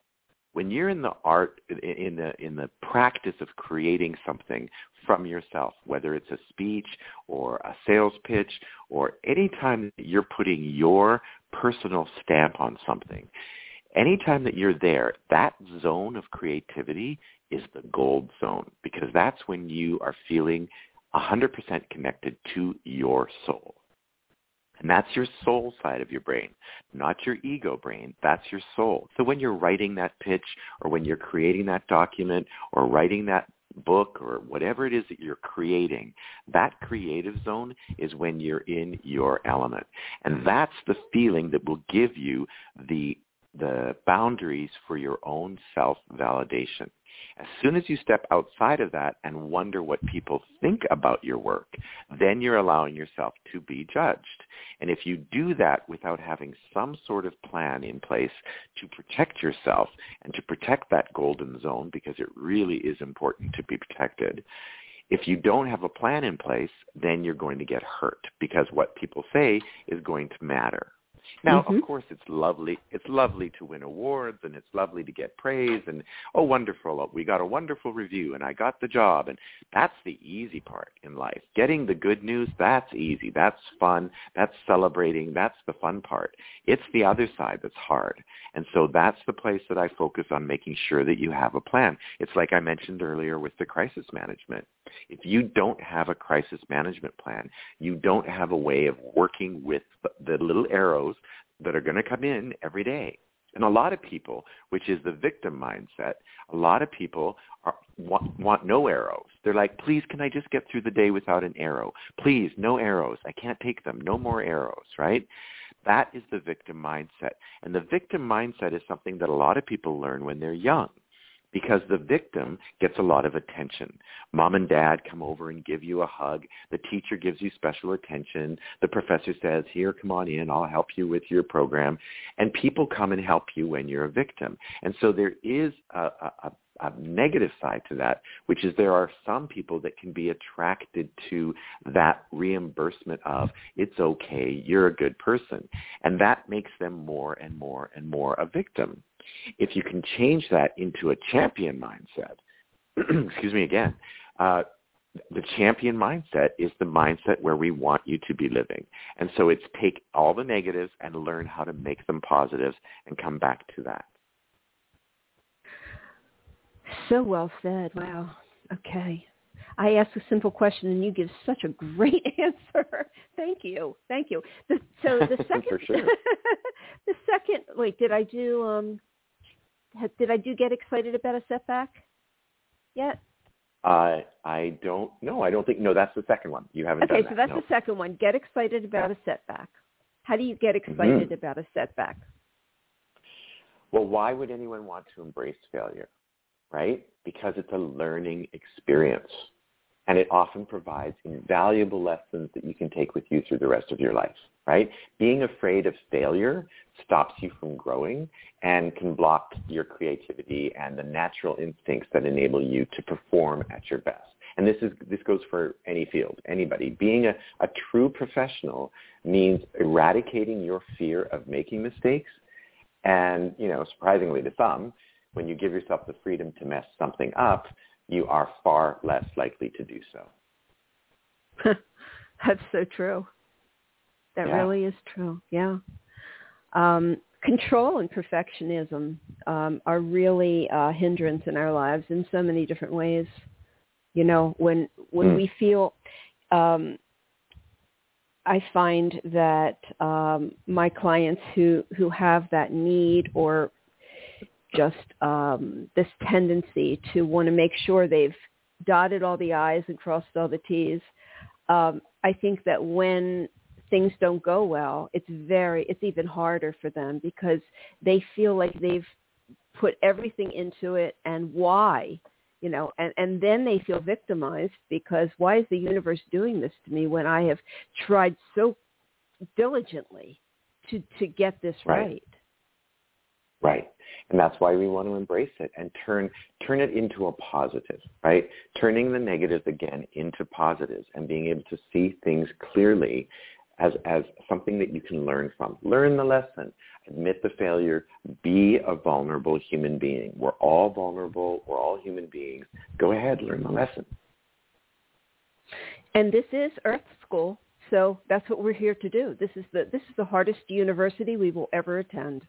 [0.54, 4.68] when you're in the art in the in the practice of creating something
[5.06, 6.88] from yourself whether it's a speech
[7.28, 8.52] or a sales pitch
[8.90, 13.28] or any time that you're putting your personal stamp on something
[13.96, 17.20] anytime that you're there, that zone of creativity
[17.52, 20.68] is the gold zone because that's when you are feeling
[21.16, 21.50] 100%
[21.90, 23.76] connected to your soul.
[24.80, 26.50] And that's your soul side of your brain,
[26.94, 28.14] not your ego brain.
[28.22, 29.08] That's your soul.
[29.16, 30.44] So when you're writing that pitch
[30.82, 33.46] or when you're creating that document or writing that
[33.86, 36.14] book or whatever it is that you're creating,
[36.52, 39.86] that creative zone is when you're in your element.
[40.26, 42.46] And that's the feeling that will give you
[42.90, 43.18] the
[43.58, 46.90] the boundaries for your own self-validation.
[47.38, 51.38] As soon as you step outside of that and wonder what people think about your
[51.38, 51.68] work,
[52.20, 54.44] then you're allowing yourself to be judged.
[54.80, 58.32] And if you do that without having some sort of plan in place
[58.80, 59.90] to protect yourself
[60.24, 64.44] and to protect that golden zone, because it really is important to be protected,
[65.10, 68.66] if you don't have a plan in place, then you're going to get hurt because
[68.72, 70.93] what people say is going to matter.
[71.44, 71.78] Now, Mhm.
[71.78, 72.78] of course, it's lovely.
[72.92, 76.04] It's lovely to win awards, and it's lovely to get praise, and
[76.36, 77.10] oh, wonderful!
[77.14, 79.40] We got a wonderful review, and I got the job, and
[79.74, 81.42] that's the easy part in life.
[81.56, 83.30] Getting the good news, that's easy.
[83.30, 84.12] That's fun.
[84.36, 85.34] That's celebrating.
[85.34, 86.36] That's the fun part.
[86.66, 90.46] It's the other side that's hard, and so that's the place that I focus on
[90.48, 91.98] making sure that you have a plan.
[92.20, 94.68] It's like I mentioned earlier with the crisis management.
[95.10, 99.64] If you don't have a crisis management plan, you don't have a way of working
[99.64, 99.84] with
[100.26, 101.16] the, little arrows
[101.62, 103.18] that are going to come in every day.
[103.56, 106.14] And a lot of people, which is the victim mindset,
[106.52, 109.28] a lot of people are, want, want no arrows.
[109.44, 111.94] They're like, please, can I just get through the day without an arrow?
[112.20, 113.20] Please, no arrows.
[113.26, 114.02] I can't take them.
[114.02, 115.28] No more arrows, right?
[115.86, 117.34] That is the victim mindset.
[117.62, 120.90] And the victim mindset is something that a lot of people learn when they're young
[121.54, 123.98] because the victim gets a lot of attention.
[124.34, 126.44] Mom and dad come over and give you a hug.
[126.72, 128.58] The teacher gives you special attention.
[128.82, 130.50] The professor says, here, come on in.
[130.50, 131.98] I'll help you with your program.
[132.38, 134.58] And people come and help you when you're a victim.
[134.82, 136.10] And so there is a,
[136.44, 140.30] a, a negative side to that, which is there are some people that can be
[140.30, 141.54] attracted to
[141.94, 145.68] that reimbursement of it's okay, you're a good person.
[146.04, 149.04] And that makes them more and more and more a victim.
[149.60, 152.36] If you can change that into a champion mindset,
[153.28, 153.96] excuse me again,
[154.40, 154.64] uh,
[155.32, 158.86] the champion mindset is the mindset where we want you to be living.
[159.18, 163.18] And so it's take all the negatives and learn how to make them positives and
[163.18, 164.06] come back to that.
[167.10, 167.92] So well said.
[167.96, 168.32] Wow.
[168.72, 169.26] Okay.
[169.78, 173.08] I ask a simple question and you give such a great answer.
[173.36, 173.96] Thank you.
[174.08, 174.42] Thank you.
[174.70, 176.06] The, so the second, For sure.
[177.08, 179.00] the second, wait, did I do, um,
[180.18, 181.90] did I do get excited about a setback
[182.96, 183.20] yet?
[183.84, 185.42] Uh, I don't know.
[185.42, 186.66] I don't think, no, that's the second one.
[186.72, 187.36] You haven't Okay, so that.
[187.36, 187.56] that's no.
[187.58, 188.18] the second one.
[188.20, 189.70] Get excited about a setback.
[190.24, 190.92] How do you get Mm-hmm.
[190.92, 192.18] excited about a setback?
[193.92, 196.08] Well, why would anyone want to embrace failure?
[196.72, 197.06] Right?
[197.26, 199.30] Because it's a learning experience.
[200.08, 203.92] And it often provides invaluable lessons that you can take with you through the rest
[203.92, 204.36] of your life,
[204.68, 204.90] right?
[205.18, 206.68] Being afraid of failure
[207.06, 208.28] stops you from growing
[208.64, 213.90] and can block your creativity and the natural instincts that enable you to perform at
[213.90, 214.24] your best.
[214.58, 216.92] And this is this goes for any field, anybody.
[216.92, 218.92] Being a, a true professional
[219.24, 222.30] means eradicating your fear of making mistakes
[223.04, 224.94] and, you know, surprisingly to some,
[225.34, 227.66] when you give yourself the freedom to mess something up,
[228.08, 230.28] you are far less likely to do so.
[232.46, 233.26] That's so true.
[234.36, 234.58] That Yeah.
[234.58, 235.42] really is true.
[235.52, 235.78] Yeah.
[236.74, 242.66] Um, control and perfectionism um, are really a hindrance in our lives in so many
[242.66, 243.28] different ways.
[244.14, 245.36] You know, when when Mm.
[245.36, 245.96] we feel,
[246.52, 246.98] um,
[248.46, 253.72] I find that um, my clients who who have that need or
[254.76, 258.36] just um, this tendency to want to make sure they've
[258.86, 261.02] dotted all the I's and crossed all the T's.
[261.70, 263.48] Um, I think that when
[263.90, 267.60] things don't go well, it's very, it's even harder for them because
[268.02, 269.06] they feel like they've
[269.80, 272.20] put everything into it and why,
[272.62, 276.72] you know, and, and then they feel victimized because why is the universe doing this
[276.86, 277.60] to me when I have
[278.06, 278.76] tried so
[279.58, 280.40] diligently
[280.90, 282.06] to, to get this Right.
[282.06, 282.24] right?
[283.64, 283.88] Right.
[284.30, 286.30] And that's why we want to embrace it and turn
[286.66, 288.50] turn it into a positive, right?
[288.80, 293.28] Turning the negatives again into positives and being able to see things clearly
[293.80, 295.78] as as something that you can learn from.
[295.82, 296.72] Learn the lesson.
[297.08, 298.06] Admit the failure.
[298.44, 300.32] Be a vulnerable human being.
[300.36, 301.64] We're all vulnerable.
[301.68, 302.66] We're all human beings.
[302.98, 304.06] Go ahead, learn the lesson.
[306.16, 309.36] And this is Earth School, so that's what we're here to do.
[309.40, 312.44] This is the this is the hardest university we will ever attend.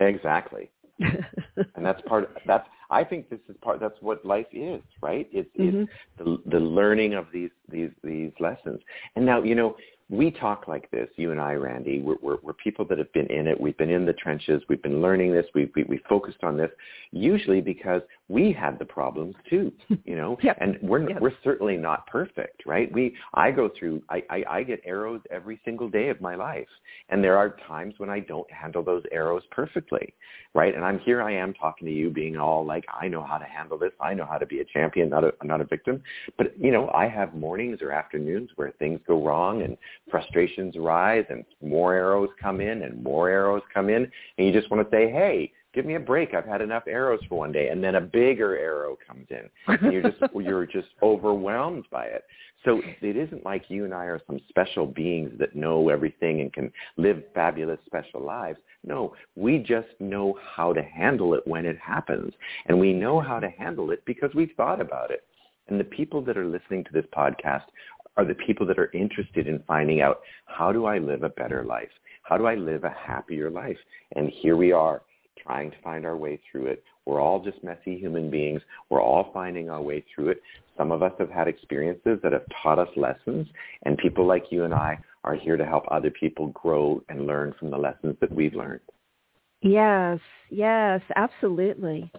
[0.00, 0.70] Exactly.
[1.00, 5.28] and that's part of, that's i think this is part that's what life is right?
[5.32, 5.82] It's, Mhm.
[5.84, 8.80] it's the, the learning of these these these lessons.
[9.16, 9.76] And now you know
[10.10, 12.00] we talk like this you and i randy.
[12.02, 13.58] We're, we're, we're people that have been in it.
[13.58, 14.62] We've been in the trenches.
[14.68, 15.46] We've been learning this.
[15.54, 16.70] We've we, we focused on this
[17.10, 19.72] usually because we have the problems too
[20.04, 20.58] you know Yep.
[20.60, 21.20] and we're Yep.
[21.20, 25.60] we're certainly not perfect right we i go through I, I i get arrows every
[25.64, 26.68] single day of my life
[27.08, 30.14] and there are times when i don't handle those arrows perfectly
[30.54, 30.74] right?
[30.74, 31.22] And I'm here.
[31.22, 33.92] I am talking to you, being all like, I know how to handle this.
[34.00, 36.02] I know how to be a champion, not a not a victim.
[36.36, 39.76] But you know, I have mornings or afternoons where things go wrong and
[40.10, 44.70] frustrations rise, and more arrows come in and more arrows come in, and you just
[44.70, 45.52] want to say, hey.
[45.72, 46.34] Give me a break.
[46.34, 47.68] I've had enough arrows for one day.
[47.68, 49.48] And then a bigger arrow comes in.
[49.66, 52.24] And you're just you're just overwhelmed by it.
[52.64, 56.52] So it isn't like you and I are some special beings that know everything and
[56.52, 58.58] can live fabulous special lives.
[58.84, 62.32] No, we just know how to handle it when it happens.
[62.66, 65.24] And we know how to handle it because we've thought about it.
[65.68, 67.64] And the people that are listening to this podcast
[68.16, 71.64] are the people that are interested in finding out how do I live a better
[71.64, 71.88] life?
[72.22, 73.78] How do I live a happier life?
[74.14, 75.02] And here we are
[75.42, 76.82] trying to find our way through it.
[77.06, 78.62] We're all just messy human beings.
[78.90, 80.42] We're all finding our way through it.
[80.76, 83.46] Some of us have had experiences that have taught us lessons,
[83.84, 87.54] and people like you and I are here to help other people grow and learn
[87.58, 88.80] from the lessons that we've learned.
[89.60, 90.18] Yes,
[90.50, 92.10] yes, absolutely.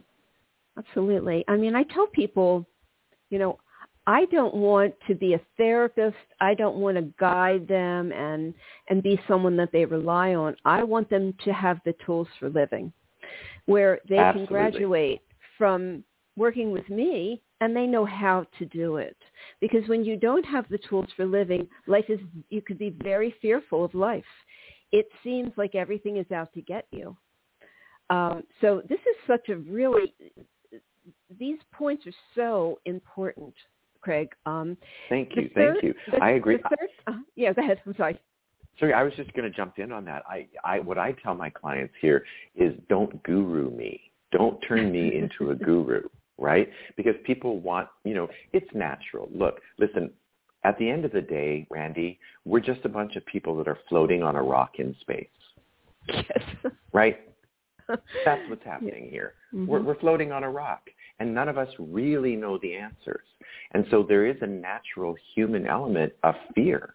[0.77, 1.43] Absolutely.
[1.47, 2.65] I mean, I tell people,
[3.29, 3.59] you know,
[4.05, 6.17] I don't want to be a therapist.
[6.41, 8.53] I don't want to guide them and
[8.89, 10.55] and be someone that they rely on.
[10.65, 12.91] I want them to have the tools for living
[13.65, 14.47] where they Absolutely.
[14.47, 15.21] can graduate
[15.57, 16.03] from
[16.35, 19.15] working with me and they know how to do it.
[19.61, 23.33] Because when you don't have the tools for living, life is you could be very
[23.41, 24.23] fearful of life.
[24.91, 27.15] It seems like everything is out to get you.
[28.09, 30.13] Um, so this is such a really
[31.39, 33.53] these points are so important,
[34.01, 34.29] Craig.
[34.45, 34.77] Um,
[35.09, 35.93] thank you, third, thank you.
[36.11, 36.57] The, I agree.
[36.57, 37.81] Third, uh, yeah, go ahead.
[37.85, 38.19] I'm sorry.
[38.79, 40.23] Sorry, I was just going to jump in on that.
[40.27, 43.99] I, I, what I tell my clients here is don't guru me.
[44.31, 46.01] Don't turn me into a guru,
[46.37, 46.69] right?
[46.97, 49.29] Because people want, you know, it's natural.
[49.33, 50.09] Look, listen,
[50.63, 53.77] at the end of the day, Randi, we're just a bunch of people that are
[53.89, 55.27] floating on a rock in space.
[56.07, 56.25] Yes.
[56.93, 57.21] Right?
[57.87, 59.33] That's what's happening here.
[59.51, 59.65] Mm-hmm.
[59.65, 60.81] We're, we're floating on a rock,
[61.19, 63.25] and none of us really know the answers.
[63.71, 66.93] And so there is a natural human element of fear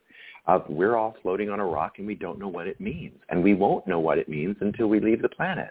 [0.48, 3.18] of we're all floating on a rock and we don't know what it means.
[3.28, 5.70] And we won't know what it means until we leave the planet.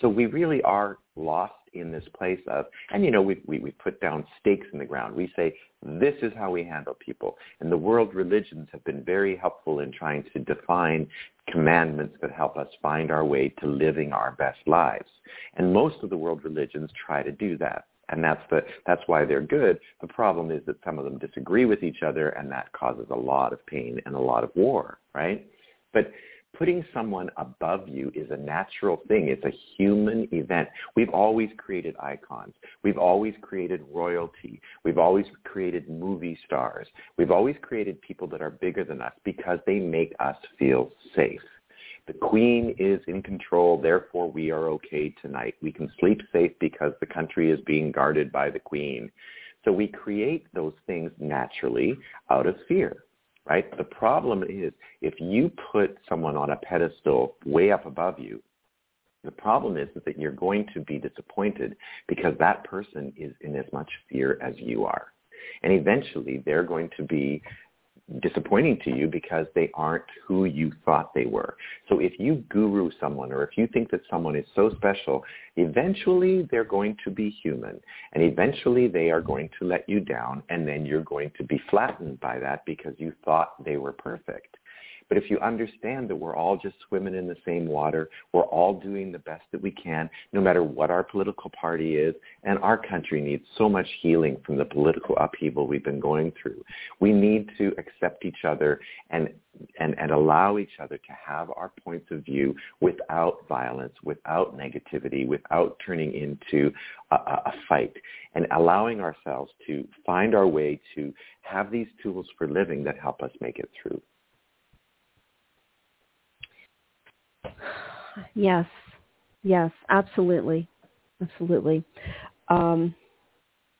[0.00, 3.70] So we really are lost in this place of, and you know, we, we, we
[3.72, 5.14] put down stakes in the ground.
[5.14, 7.36] We say, this is how we handle people.
[7.60, 11.06] And the world religions have been very helpful in trying to define
[11.50, 15.08] commandments that help us find our way to living our best lives.
[15.56, 19.24] And most of the world religions try to do that and that's the that's why
[19.24, 19.78] they're good.
[20.00, 23.16] The problem is that some of them disagree with each other, and that causes a
[23.16, 25.46] lot of pain and a lot of war, right?
[25.92, 26.10] But
[26.56, 29.28] putting someone above you is a natural thing.
[29.28, 30.68] It's a human event.
[30.96, 32.54] We've always created icons.
[32.82, 34.60] We've always created royalty.
[34.84, 36.86] We've always created movie stars.
[37.18, 41.40] We've always created people that are bigger than us because they make us feel safe.
[42.06, 45.54] The queen is in control, therefore we are okay tonight.
[45.62, 49.10] We can sleep safe because the country is being guarded by the queen.
[49.64, 51.96] So we create those things naturally
[52.30, 53.04] out of fear,
[53.46, 53.74] right?
[53.78, 58.42] The problem is if you put someone on a pedestal way up above you,
[59.24, 63.56] the problem is, is that you're going to be disappointed because that person is in
[63.56, 65.06] as much fear as you are.
[65.62, 67.42] And eventually they're going to be
[68.20, 71.56] disappointing to you because they aren't who you thought they were.
[71.88, 75.24] So if you guru someone or if you think that someone is so special,
[75.56, 77.80] eventually they're going to be human
[78.12, 81.60] and eventually they are going to let you down and then you're going to be
[81.70, 84.56] flattened by that because you thought they were perfect.
[85.08, 88.80] But if you understand that we're all just swimming in the same water, we're all
[88.80, 92.78] doing the best that we can, no matter what our political party is, and our
[92.78, 96.64] country needs so much healing from the political upheaval we've been going through.
[97.00, 99.28] We need to accept each other and
[99.78, 105.26] and, and allow each other to have our points of view without violence, without negativity,
[105.26, 106.72] without turning into
[107.10, 107.92] a, a, fight,
[108.34, 111.12] and allowing ourselves to find our way to
[111.42, 114.00] have these tools for living that help us make it through.
[118.34, 118.66] Yes,
[119.42, 120.68] yes, absolutely,
[121.22, 121.84] absolutely.
[122.48, 122.94] Um,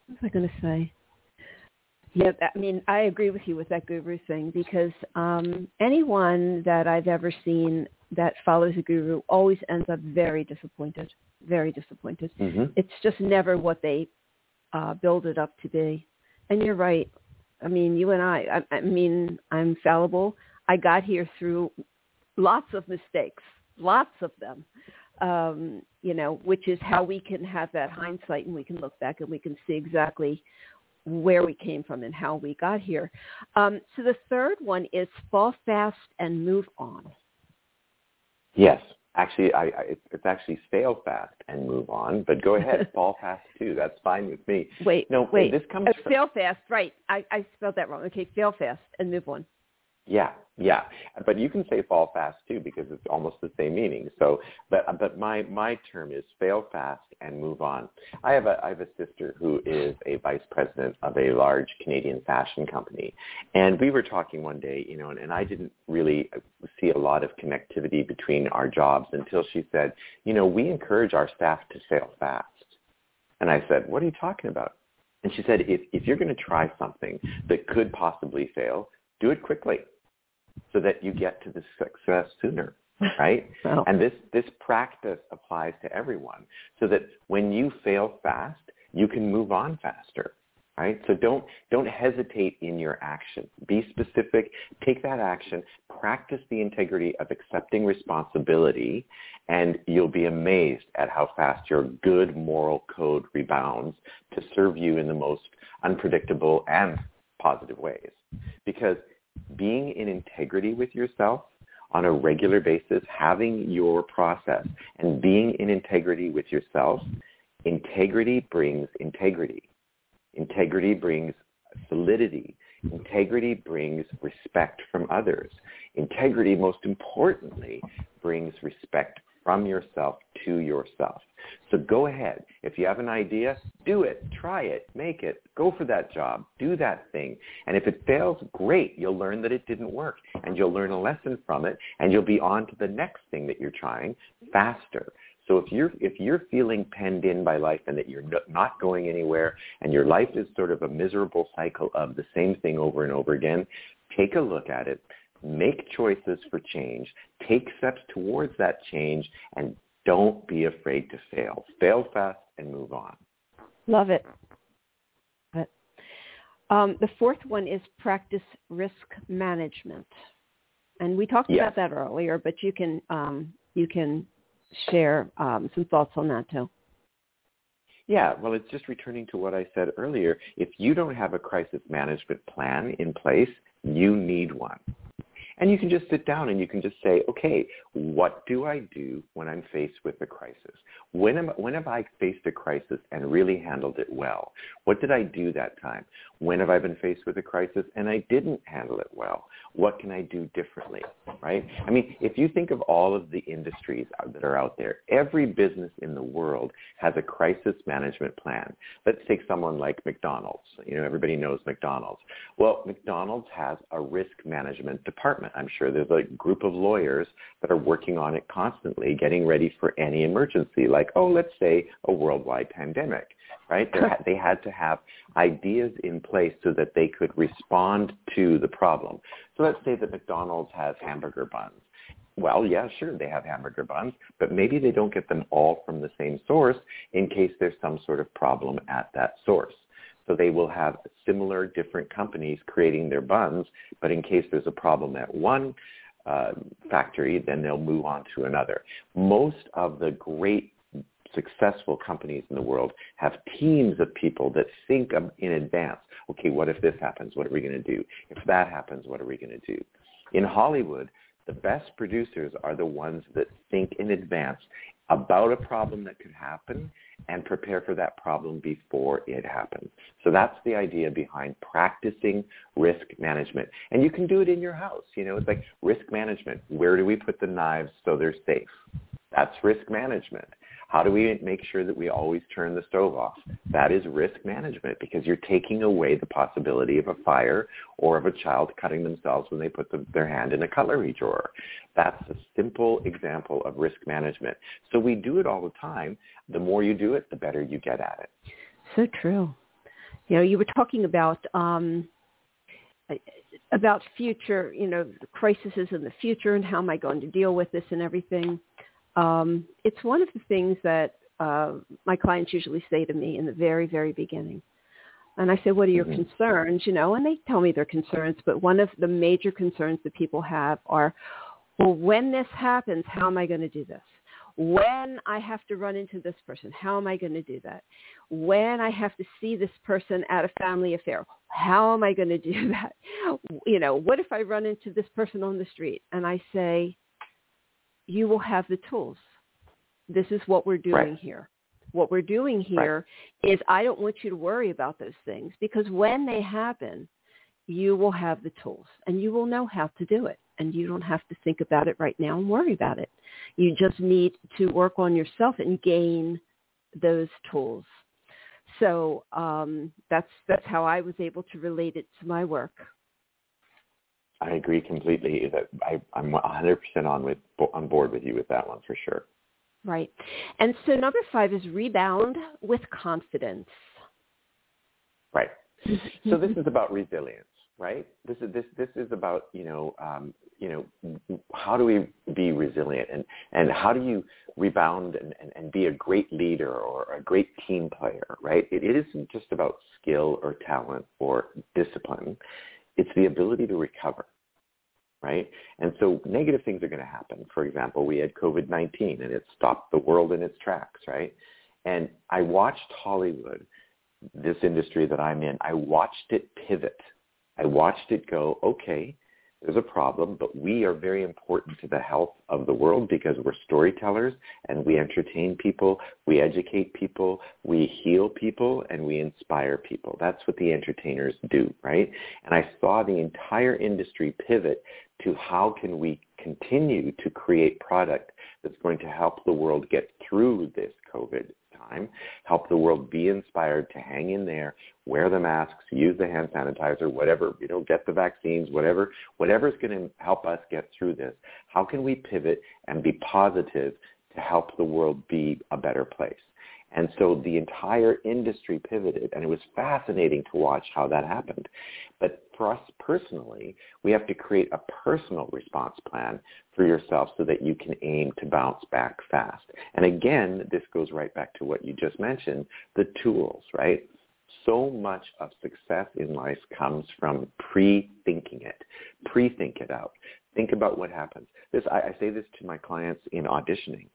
[0.07, 0.93] what was I going to say?
[2.15, 6.87] Yeah, I mean, I agree with you with that guru thing because um, anyone that
[6.87, 11.11] I've ever seen that follows a guru always ends up very disappointed,
[11.47, 12.31] very disappointed.
[12.41, 12.67] Mm-hmm.
[12.77, 14.09] It's just never what they
[14.73, 16.07] uh, build it up to be.
[16.51, 17.11] And you're right.
[17.65, 20.37] I mean, you and I, I, I mean, I'm fallible.
[20.69, 21.73] I got here through
[22.37, 23.43] lots of mistakes,
[23.79, 24.65] lots of them.
[25.21, 28.99] Um, you know, which is how we can have that hindsight and we can look
[28.99, 30.43] back and we can see exactly
[31.05, 33.11] where we came from and how we got here.
[33.57, 37.05] Um, so the third one is fall fast and move on.
[38.55, 38.81] Yes,
[39.17, 42.23] actually, I, I, it's actually fail fast and move on.
[42.23, 43.75] But go ahead, fall fast too.
[43.77, 44.69] That's fine with me.
[44.85, 45.53] Wait, no, wait.
[45.53, 46.13] This comes uh, from...
[46.13, 46.93] fail fast, right?
[47.09, 48.03] I, I spelled that wrong.
[48.05, 49.45] Okay, fail fast and move on.
[50.07, 50.83] Yeah, yeah,
[51.27, 54.09] but you can say fall fast too because it's almost the same meaning.
[54.21, 54.41] So,
[54.71, 57.89] but but my my term is fail fast and move on.
[58.23, 61.69] I have a I have a sister who is a vice president of a large
[61.83, 63.15] Canadian fashion company,
[63.55, 66.31] and we were talking one day, you know, and, and I didn't really
[66.81, 69.93] see a lot of connectivity between our jobs until she said,
[70.25, 72.47] you know, we encourage our staff to fail fast,
[73.41, 74.75] and I said, what are you talking about?
[75.25, 78.89] And she said, if if you're going to try something that could possibly fail,
[79.19, 79.79] do it quickly
[80.73, 82.75] so that you get to the success sooner
[83.19, 83.51] right?
[83.65, 83.85] Wow.
[83.87, 86.45] and this this practice applies to everyone
[86.79, 88.61] so that when you fail fast
[88.93, 90.35] you can move on faster
[90.77, 91.01] right?
[91.07, 93.49] So don't don't hesitate in your action.
[93.67, 94.51] Be specific
[94.85, 95.63] take that action
[96.01, 99.07] practice the integrity of accepting responsibility
[99.49, 103.97] and you'll be amazed at how fast your good moral code rebounds
[104.35, 105.43] to serve you in the most
[105.83, 106.99] unpredictable and
[107.41, 108.11] positive ways.
[108.65, 108.97] Because
[109.57, 111.43] being in integrity with yourself
[111.93, 114.67] on a regular basis, having your process
[114.99, 117.01] and being in integrity with yourself,
[117.65, 119.63] integrity brings integrity.
[120.35, 121.35] Integrity brings
[121.89, 122.57] solidity.
[122.93, 125.51] Integrity brings respect from others.
[125.95, 127.81] Integrity, most importantly,
[128.23, 131.21] brings respect from yourself to yourself.
[131.71, 132.45] So go ahead.
[132.63, 134.25] If you have an idea, do it.
[134.41, 134.89] Try it.
[134.95, 135.43] Make it.
[135.57, 136.45] Go for that job.
[136.59, 137.37] Do that thing.
[137.67, 138.95] And if it fails, great.
[138.97, 142.23] You'll learn that it didn't work and you'll learn a lesson from it and you'll
[142.23, 144.17] be on to the next thing that you're trying
[144.53, 145.13] faster.
[145.47, 149.09] So if you're if you're feeling penned in by life and that you're not going
[149.09, 153.05] anywhere and your life is sort of a miserable cycle of the same thing over
[153.05, 153.67] and over again,
[154.17, 155.03] take a look at it
[155.45, 157.13] make choices for change,
[157.49, 161.65] take steps towards that change, and don't be afraid to fail.
[161.81, 163.17] Fail fast and move on.
[163.87, 164.25] Love it.
[166.71, 168.95] Um, the fourth one is practice risk
[169.29, 170.07] management,
[171.01, 171.61] and we talked yes.
[171.61, 172.39] about that earlier.
[172.39, 174.27] But you can um, you can
[174.91, 176.71] share um, some thoughts on that too.
[178.07, 180.39] Yeah, well, it's just returning to what I said earlier.
[180.57, 183.49] If you don't have a crisis management plan in place,
[183.83, 184.79] you need one.
[185.59, 188.81] And you can just sit down and you can just say, okay, what do I
[188.93, 190.75] do when I'm faced with a crisis?
[191.13, 194.53] When, am, when have I faced a crisis and really handled it well?
[194.85, 196.05] What did I do that time?
[196.41, 199.47] When have I been faced with a crisis and I didn't handle it well?
[199.77, 201.03] What can I do differently,
[201.43, 201.67] right?
[201.85, 205.47] I mean, if you think of all of the industries that are out there, every
[205.47, 208.73] business in the world has a crisis management plan.
[209.05, 210.63] Let's take someone like McDonald's.
[210.87, 212.21] You know, everybody knows McDonald's.
[212.57, 215.53] Well, McDonald's has a risk management department.
[215.57, 217.27] I'm sure there's a group of lawyers
[217.61, 221.89] that are working on it constantly, getting ready for any emergency, like, oh, let's say
[222.05, 223.29] a worldwide pandemic,
[223.69, 223.91] right?
[224.25, 225.01] they had to have
[225.37, 229.19] ideas in place so that they could respond to the problem.
[229.57, 231.81] So let's say that McDonald's has hamburger buns.
[232.37, 236.01] Well, yeah, sure, they have hamburger buns, but maybe they don't get them all from
[236.01, 236.77] the same source
[237.13, 239.75] in case there's some sort of problem at that source.
[240.27, 240.97] So they will have
[241.27, 243.67] similar different companies creating their buns,
[244.01, 245.75] but in case there's a problem at one
[246.27, 246.53] uh,
[246.91, 248.83] factory, then they'll move on to another.
[249.15, 250.73] Most of the great
[251.35, 255.99] successful companies in the world have teams of people that think in advance.
[256.31, 257.37] Okay, what if this happens?
[257.37, 258.05] What are we going to do?
[258.31, 259.83] If that happens, what are we going to do?
[260.33, 261.11] In Hollywood,
[261.47, 264.59] the best producers are the ones that think in advance
[265.11, 266.91] about a problem that could happen
[267.29, 269.89] and prepare for that problem before it happens.
[270.23, 272.43] So that's the idea behind practicing
[272.77, 273.69] risk management.
[273.91, 275.05] And you can do it in your house.
[275.15, 276.63] You know, it's like risk management.
[276.69, 278.69] Where do we put the knives so they're safe?
[279.35, 280.49] That's risk management.
[280.95, 283.35] How do we make sure that we always turn the stove off?
[283.69, 287.67] That is risk management because you're taking away the possibility of a fire
[287.99, 291.13] or of a child cutting themselves when they put the, their hand in a cutlery
[291.19, 291.51] drawer.
[291.97, 294.57] That's a simple example of risk management.
[294.93, 296.17] So we do it all the time.
[296.49, 298.31] The more you do it, the better you get at it.
[298.95, 299.53] So true.
[300.29, 302.07] You know, you were talking about um,
[303.73, 307.53] about future, you know, crises in the future and how am I going to deal
[307.57, 308.61] with this and everything
[309.17, 311.75] um, it's one of the things that uh,
[312.07, 314.63] my clients usually say to me in the very, very beginning.
[315.37, 316.23] And I say, what are your mm-hmm.
[316.25, 316.83] concerns?
[316.87, 318.37] You know, and they tell me their concerns.
[318.47, 321.13] But one of the major concerns that people have are,
[321.79, 324.01] well, when this happens, how am I going to do this?
[324.57, 327.83] When I have to run into this person, how am I going to do that?
[328.31, 332.29] When I have to see this person at a family affair, how am I going
[332.31, 332.93] to do that?
[333.67, 336.03] You know, what if I run into this person on the street?
[336.13, 336.97] And I say,
[338.07, 339.17] you will have the tools.
[340.09, 341.19] This is what we're doing right.
[341.19, 341.49] here.
[341.93, 343.07] What we're doing here
[343.43, 343.53] right.
[343.53, 347.09] is I don't want you to worry about those things because when they happen,
[347.67, 350.39] you will have the tools and you will know how to do it.
[350.59, 353.11] And you don't have to think about it right now and worry about it.
[353.57, 356.41] You just need to work on yourself and gain
[357.01, 357.85] those tools.
[358.79, 362.73] So um, that's that's how I was able to relate it to my work.
[364.41, 365.51] I agree completely.
[365.53, 366.77] That I, I'm 100%
[367.07, 367.39] on with
[367.73, 369.25] on board with you with that one for sure.
[369.85, 370.11] Right.
[370.59, 373.69] And so number five is rebound with confidence.
[375.33, 375.51] Right.
[376.31, 377.45] so this is about resilience,
[377.79, 378.07] right?
[378.27, 382.53] This is this this is about you know um, you know how do we be
[382.53, 384.25] resilient and and how do you
[384.57, 388.67] rebound and, and, and be a great leader or a great team player, right?
[388.71, 392.37] It, it isn't just about skill or talent or discipline.
[392.97, 394.27] It's the ability to recover
[395.25, 395.51] right?
[395.79, 397.47] And so negative things are going to happen.
[397.55, 401.35] For example, we had COVID-19 and it stopped the world in its tracks, right?
[401.87, 403.67] And I watched Hollywood,
[404.35, 407.01] this industry that I'm in, I watched it pivot.
[407.59, 409.17] I watched it go, okay,
[409.65, 413.37] there's a problem, but we are very important to the health of the world because
[413.43, 414.35] we're storytellers
[414.69, 420.19] and we entertain people, we educate people, we heal people, and we inspire people.
[420.21, 422.11] That's what the entertainers do, right?
[422.45, 424.83] And I saw the entire industry pivot
[425.23, 430.11] to how can we continue to create product that's going to help the world get
[430.29, 431.51] through this COVID
[431.89, 432.09] time,
[432.45, 434.75] help the world be inspired to hang in there,
[435.07, 439.69] wear the masks, use the hand sanitizer, whatever, you know, get the vaccines, whatever, whatever
[439.69, 441.35] is going to help us get through this.
[441.69, 443.95] How can we pivot and be positive
[444.35, 446.35] to help the world be a better place?
[446.97, 451.69] And so the entire industry pivoted, and it was fascinating to watch how that happened.
[452.21, 456.41] But for us personally, we have to create a personal response plan
[456.75, 459.65] for yourself so that you can aim to bounce back fast.
[459.95, 464.09] And again, this goes right back to what you just mentioned, the tools, right?
[464.67, 468.83] So much of success in life comes from pre-thinking it.
[469.27, 470.13] Pre-think it out.
[470.55, 471.49] Think about what happens.
[471.73, 474.07] This I, I say this to my clients in auditioning.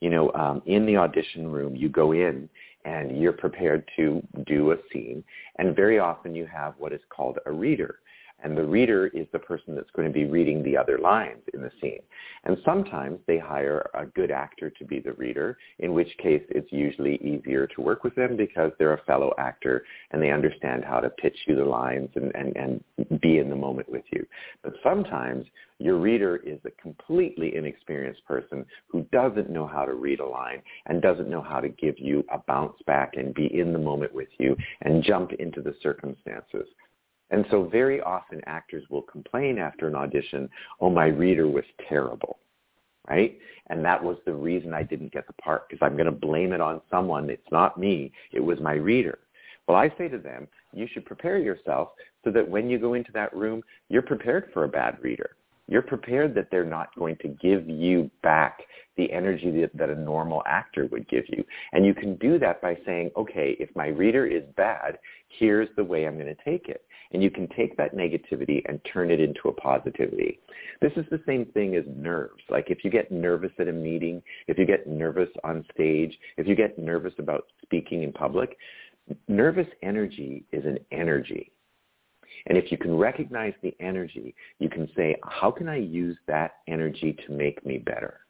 [0.00, 2.48] You know, um, in the audition room, you go in
[2.84, 5.24] and you're prepared to do a scene,
[5.58, 7.98] and very often you have what is called a reader.
[8.42, 11.60] And the reader is the person that's going to be reading the other lines in
[11.60, 12.00] the scene.
[12.44, 16.70] And sometimes they hire a good actor to be the reader, in which case it's
[16.70, 21.00] usually easier to work with them because they're a fellow actor and they understand how
[21.00, 24.24] to pitch you the lines and, and, and be in the moment with you.
[24.62, 25.46] But sometimes
[25.80, 30.62] your reader is a completely inexperienced person who doesn't know how to read a line
[30.86, 34.12] and doesn't know how to give you a bounce back and be in the moment
[34.12, 36.66] with you and jump into the circumstances.
[37.30, 40.48] And so very often actors will complain after an audition,
[40.80, 42.38] oh, my reader was terrible,
[43.08, 43.38] right?
[43.68, 46.52] And that was the reason I didn't get the part because I'm going to blame
[46.52, 47.28] it on someone.
[47.28, 48.12] It's not me.
[48.32, 49.18] It was my reader.
[49.66, 51.90] Well, I say to them, you should prepare yourself
[52.24, 55.36] so that when you go into that room, you're prepared for a bad reader.
[55.66, 58.60] You're prepared that they're not going to give you back
[58.96, 61.44] the energy that, that, a normal actor would give you.
[61.72, 64.98] And you can do that by saying, okay, if my reader is bad,
[65.28, 66.82] here's the way I'm going to take it.
[67.12, 70.40] And you can take that negativity and turn it into a positivity.
[70.82, 72.42] This is the same thing as nerves.
[72.50, 76.46] Like if you get nervous at a meeting, if you get nervous on stage, if
[76.46, 78.56] you get nervous about speaking in public,
[79.26, 81.50] nervous energy is an energy.
[82.46, 86.56] And if you can recognize the energy, you can say, how can I use that
[86.68, 88.20] energy to make me better?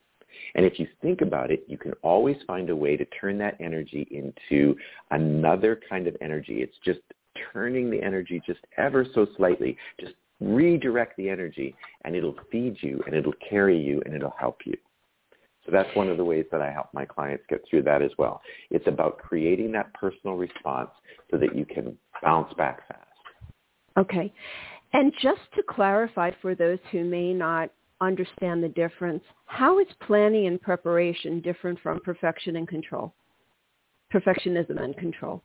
[0.55, 3.57] And if you think about it, you can always find a way to turn that
[3.61, 4.77] energy into
[5.11, 6.63] another kind of energy.
[6.63, 7.01] It's just
[7.53, 9.77] turning the energy just ever so slightly.
[10.01, 11.75] Just redirect the energy
[12.05, 14.77] and it'll feed you and it'll carry you and it'll help you.
[15.67, 18.11] So that's one of the ways that I help my clients get through that as
[18.17, 18.41] well.
[18.71, 20.91] It's about creating that personal response
[21.31, 23.05] so that you can bounce back fast.
[23.99, 24.33] Okay.
[24.95, 27.71] And just to clarify for those who may not
[28.01, 33.13] understand the difference, how is planning and preparation different from perfection and control?
[34.13, 35.43] Perfectionism and control.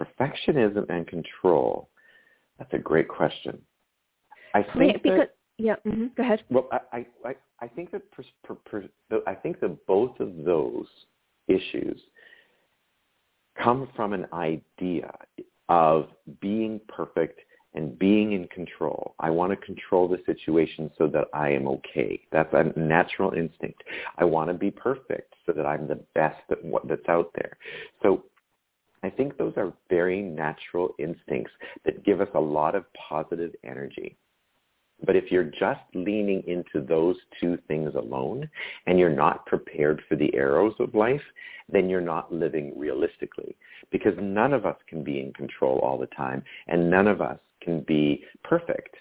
[0.00, 1.88] Perfectionism and control.
[2.58, 3.58] That's a great question.
[4.54, 6.42] I think because, that, yeah, mm-hmm, go ahead.
[6.50, 8.54] Well, I, I, I think that per, per,
[9.10, 10.86] per, I think that both of those
[11.48, 12.00] issues
[13.62, 15.10] come from an idea
[15.68, 16.08] of
[16.40, 17.40] being perfect
[17.74, 19.14] and being in control.
[19.20, 22.20] I want to control the situation so that I am okay.
[22.32, 23.82] That's a natural instinct.
[24.16, 27.58] I want to be perfect so that I'm the best at what, that's out there.
[28.02, 28.24] So
[29.02, 31.52] I think those are very natural instincts
[31.84, 34.16] that give us a lot of positive energy.
[35.04, 38.48] But if you're just leaning into those two things alone,
[38.86, 41.20] and you're not prepared for the arrows of life,
[41.68, 43.56] then you're not living realistically
[43.90, 47.38] because none of us can be in control all the time and none of us
[47.60, 48.96] can be perfect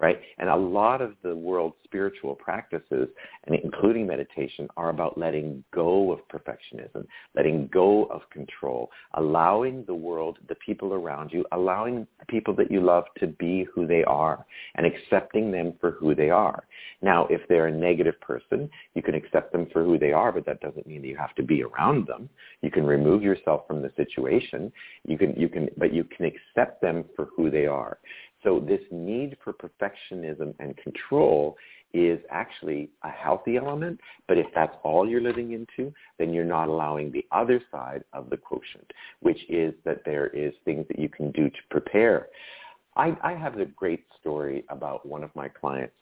[0.00, 0.20] right?
[0.38, 3.08] And a lot of the world's spiritual practices,
[3.46, 9.94] and including meditation, are about letting go of perfectionism, letting go of control, allowing the
[9.94, 14.04] world, the people around you, allowing the people that you love to be who they
[14.04, 14.44] are
[14.76, 16.64] and accepting them for who they are.
[17.02, 20.46] Now, if they're a negative person, you can accept them for who they are, but
[20.46, 22.28] that doesn't mean that you have to be around them.
[22.62, 24.72] You can remove yourself from the situation.
[25.06, 27.98] You can, you can, but you can accept them for who they are.
[28.42, 31.56] So this need for perfectionism and control
[31.92, 36.68] is actually a healthy element, but if that's all you're living into, then you're not
[36.68, 41.08] allowing the other side of the quotient, which is that there is things that you
[41.08, 42.28] can do to prepare.
[42.96, 45.94] I, I have a great story about one of my clients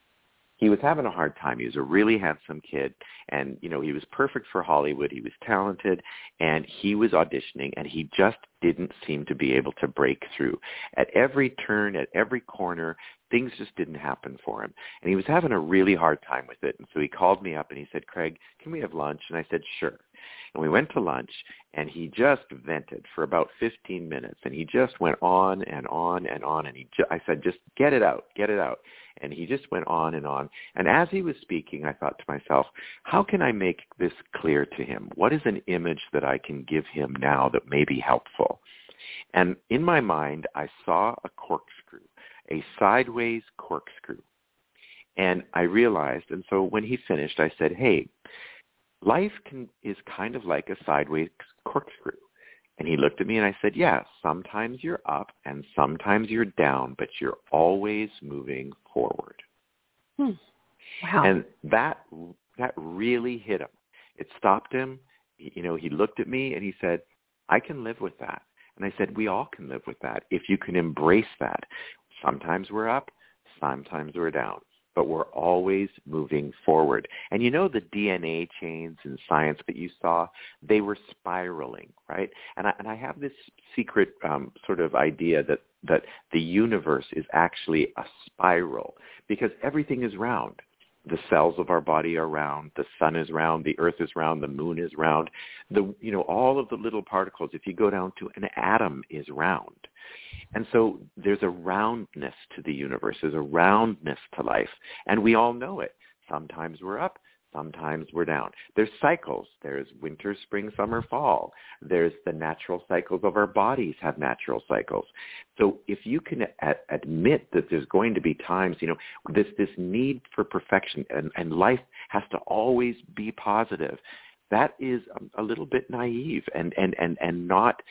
[0.57, 1.59] he was having a hard time.
[1.59, 2.95] He was a really handsome kid
[3.29, 5.13] and, you know, he was perfect for Hollywood.
[5.13, 6.03] He was talented
[6.41, 10.59] and he was auditioning and he just didn't seem to be able to break through.
[10.97, 12.97] At every turn, at every corner,
[13.31, 14.73] things just didn't happen for him.
[15.03, 16.77] And he was having a really hard time with it.
[16.79, 19.21] And so he called me up and he said, Craig, can we have lunch?
[19.29, 19.99] And I said, sure.
[20.55, 21.31] And we went to lunch
[21.75, 26.27] and he just vented for about 15 minutes and he just went on and on
[26.27, 28.79] and on and he ju- I said just get it out get it out
[29.23, 30.49] and he just went on and on.
[30.75, 32.67] And as he was speaking I thought to myself
[33.05, 35.11] how can I make this clear to him?
[35.15, 38.61] What is an image that I can give him now that may be helpful?
[39.35, 42.01] And in my mind I saw a corkscrew
[42.53, 44.23] a sideways corkscrew.
[45.17, 48.09] And I realized and so when he finished I said hey
[49.03, 51.29] life can, is kind of like a sideways
[51.65, 52.13] corkscrew.
[52.79, 56.45] And he looked at me and I said, yeah, sometimes you're up and sometimes you're
[56.45, 59.43] down, but you're always moving forward.
[60.19, 60.33] Hmm.
[61.03, 61.25] Wow.
[61.25, 61.99] And that,
[62.59, 63.69] that really hit him.
[64.17, 64.99] It stopped him.
[65.39, 67.01] You know, he looked at me and he said,
[67.49, 68.43] I can live with that.
[68.77, 71.65] And I said, we all can live with that if you can embrace that.
[72.25, 73.11] Sometimes we're up,
[73.59, 74.61] sometimes we're down
[74.97, 77.07] but we're always moving forward.
[77.31, 80.27] And you know the DNA chains in science that you saw,
[80.63, 82.31] they were spiraling, right?
[82.57, 83.33] And I, and I have this
[83.77, 88.97] secret um, sort of idea that, that the universe is actually a spiral
[89.29, 90.55] because everything is round.
[91.07, 94.43] The cells of our body are round, the sun is round, the earth is round,
[94.43, 95.31] the moon is round.
[95.71, 99.03] The, you know, all of the little particles, if you go down to an atom,
[99.09, 99.87] is round.
[100.55, 103.17] And so there's a roundness to the universe.
[103.21, 104.69] There's a roundness to life.
[105.07, 105.95] And we all know it.
[106.29, 107.19] Sometimes we're up.
[107.57, 108.51] Sometimes we're down.
[108.77, 109.47] There's cycles.
[109.63, 111.55] There's winter, spring, summer, fall.
[111.81, 115.07] There's the natural cycles of our bodies have natural cycles.
[115.57, 118.97] So if you can a- admit that there's going to be times, you know,
[119.33, 121.81] this, this need for perfection and, and life
[122.11, 123.97] has to always be positive,
[124.51, 127.83] that is a, a little bit naive and, and, and, and not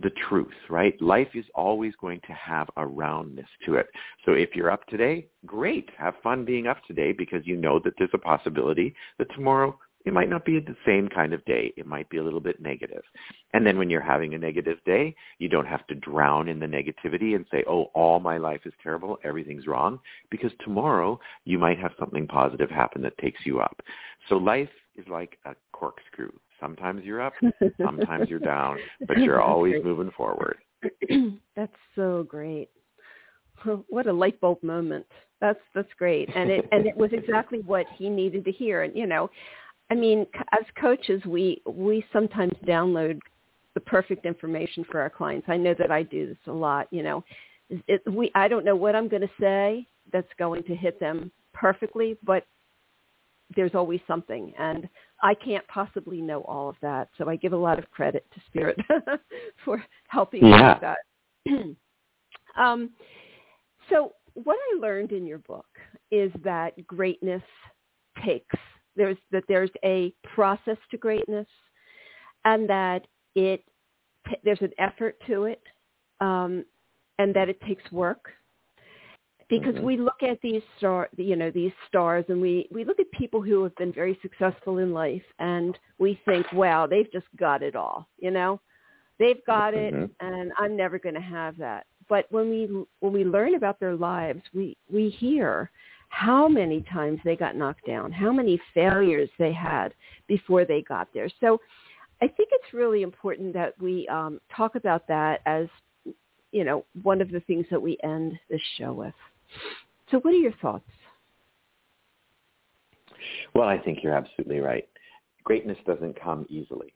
[0.00, 1.00] the truth, right?
[1.00, 3.86] Life is always going to have a roundness to it.
[4.24, 5.88] So if you're up today, great.
[5.98, 10.12] Have fun being up today because you know that there's a possibility that tomorrow it
[10.12, 11.72] might not be the same kind of day.
[11.76, 13.02] It might be a little bit negative.
[13.52, 16.66] And then when you're having a negative day, you don't have to drown in the
[16.66, 19.18] negativity and say, oh, all my life is terrible.
[19.24, 19.98] Everything's wrong.
[20.30, 23.80] Because tomorrow you might have something positive happen that takes you up.
[24.28, 26.30] So life is like a corkscrew.
[26.60, 27.34] Sometimes you're up,
[27.80, 29.84] sometimes you're down, but you're always great.
[29.84, 30.58] moving forward.
[31.56, 32.70] that's so great.
[33.88, 35.04] What a light bulb moment.
[35.40, 38.84] That's that's great, and it and it was exactly what he needed to hear.
[38.84, 39.30] And you know,
[39.90, 43.18] I mean, as coaches, we we sometimes download
[43.74, 45.48] the perfect information for our clients.
[45.48, 46.86] I know that I do this a lot.
[46.92, 47.24] You know,
[47.88, 51.30] it, we I don't know what I'm going to say that's going to hit them
[51.52, 52.44] perfectly, but
[53.56, 54.88] there's always something and
[55.22, 57.08] I can't possibly know all of that.
[57.18, 58.78] So I give a lot of credit to Spirit
[59.64, 60.74] for helping yeah.
[60.74, 61.76] with that.
[62.62, 62.90] um,
[63.90, 65.66] so what I learned in your book
[66.10, 67.42] is that greatness
[68.24, 68.56] takes
[68.98, 71.46] there's that there's a process to greatness
[72.44, 73.64] and that it
[74.44, 75.62] there's an effort to it
[76.20, 76.64] um,
[77.18, 78.30] and that it takes work
[79.48, 79.84] because mm-hmm.
[79.84, 83.42] we look at these star you know these stars and we we look at people
[83.42, 87.74] who have been very successful in life and we think wow they've just got it
[87.74, 88.60] all you know
[89.18, 90.04] they've got mm-hmm.
[90.04, 92.68] it and i'm never going to have that but when we
[93.00, 95.70] when we learn about their lives we we hear
[96.10, 99.92] how many times they got knocked down how many failures they had
[100.26, 101.60] before they got there so
[102.20, 105.66] i think it's really important that we um, talk about that as
[106.50, 109.14] you know one of the things that we end this show with
[110.10, 110.84] so what are your thoughts?
[113.54, 114.88] Well, I think you're absolutely right.
[115.44, 116.94] Greatness doesn't come easily,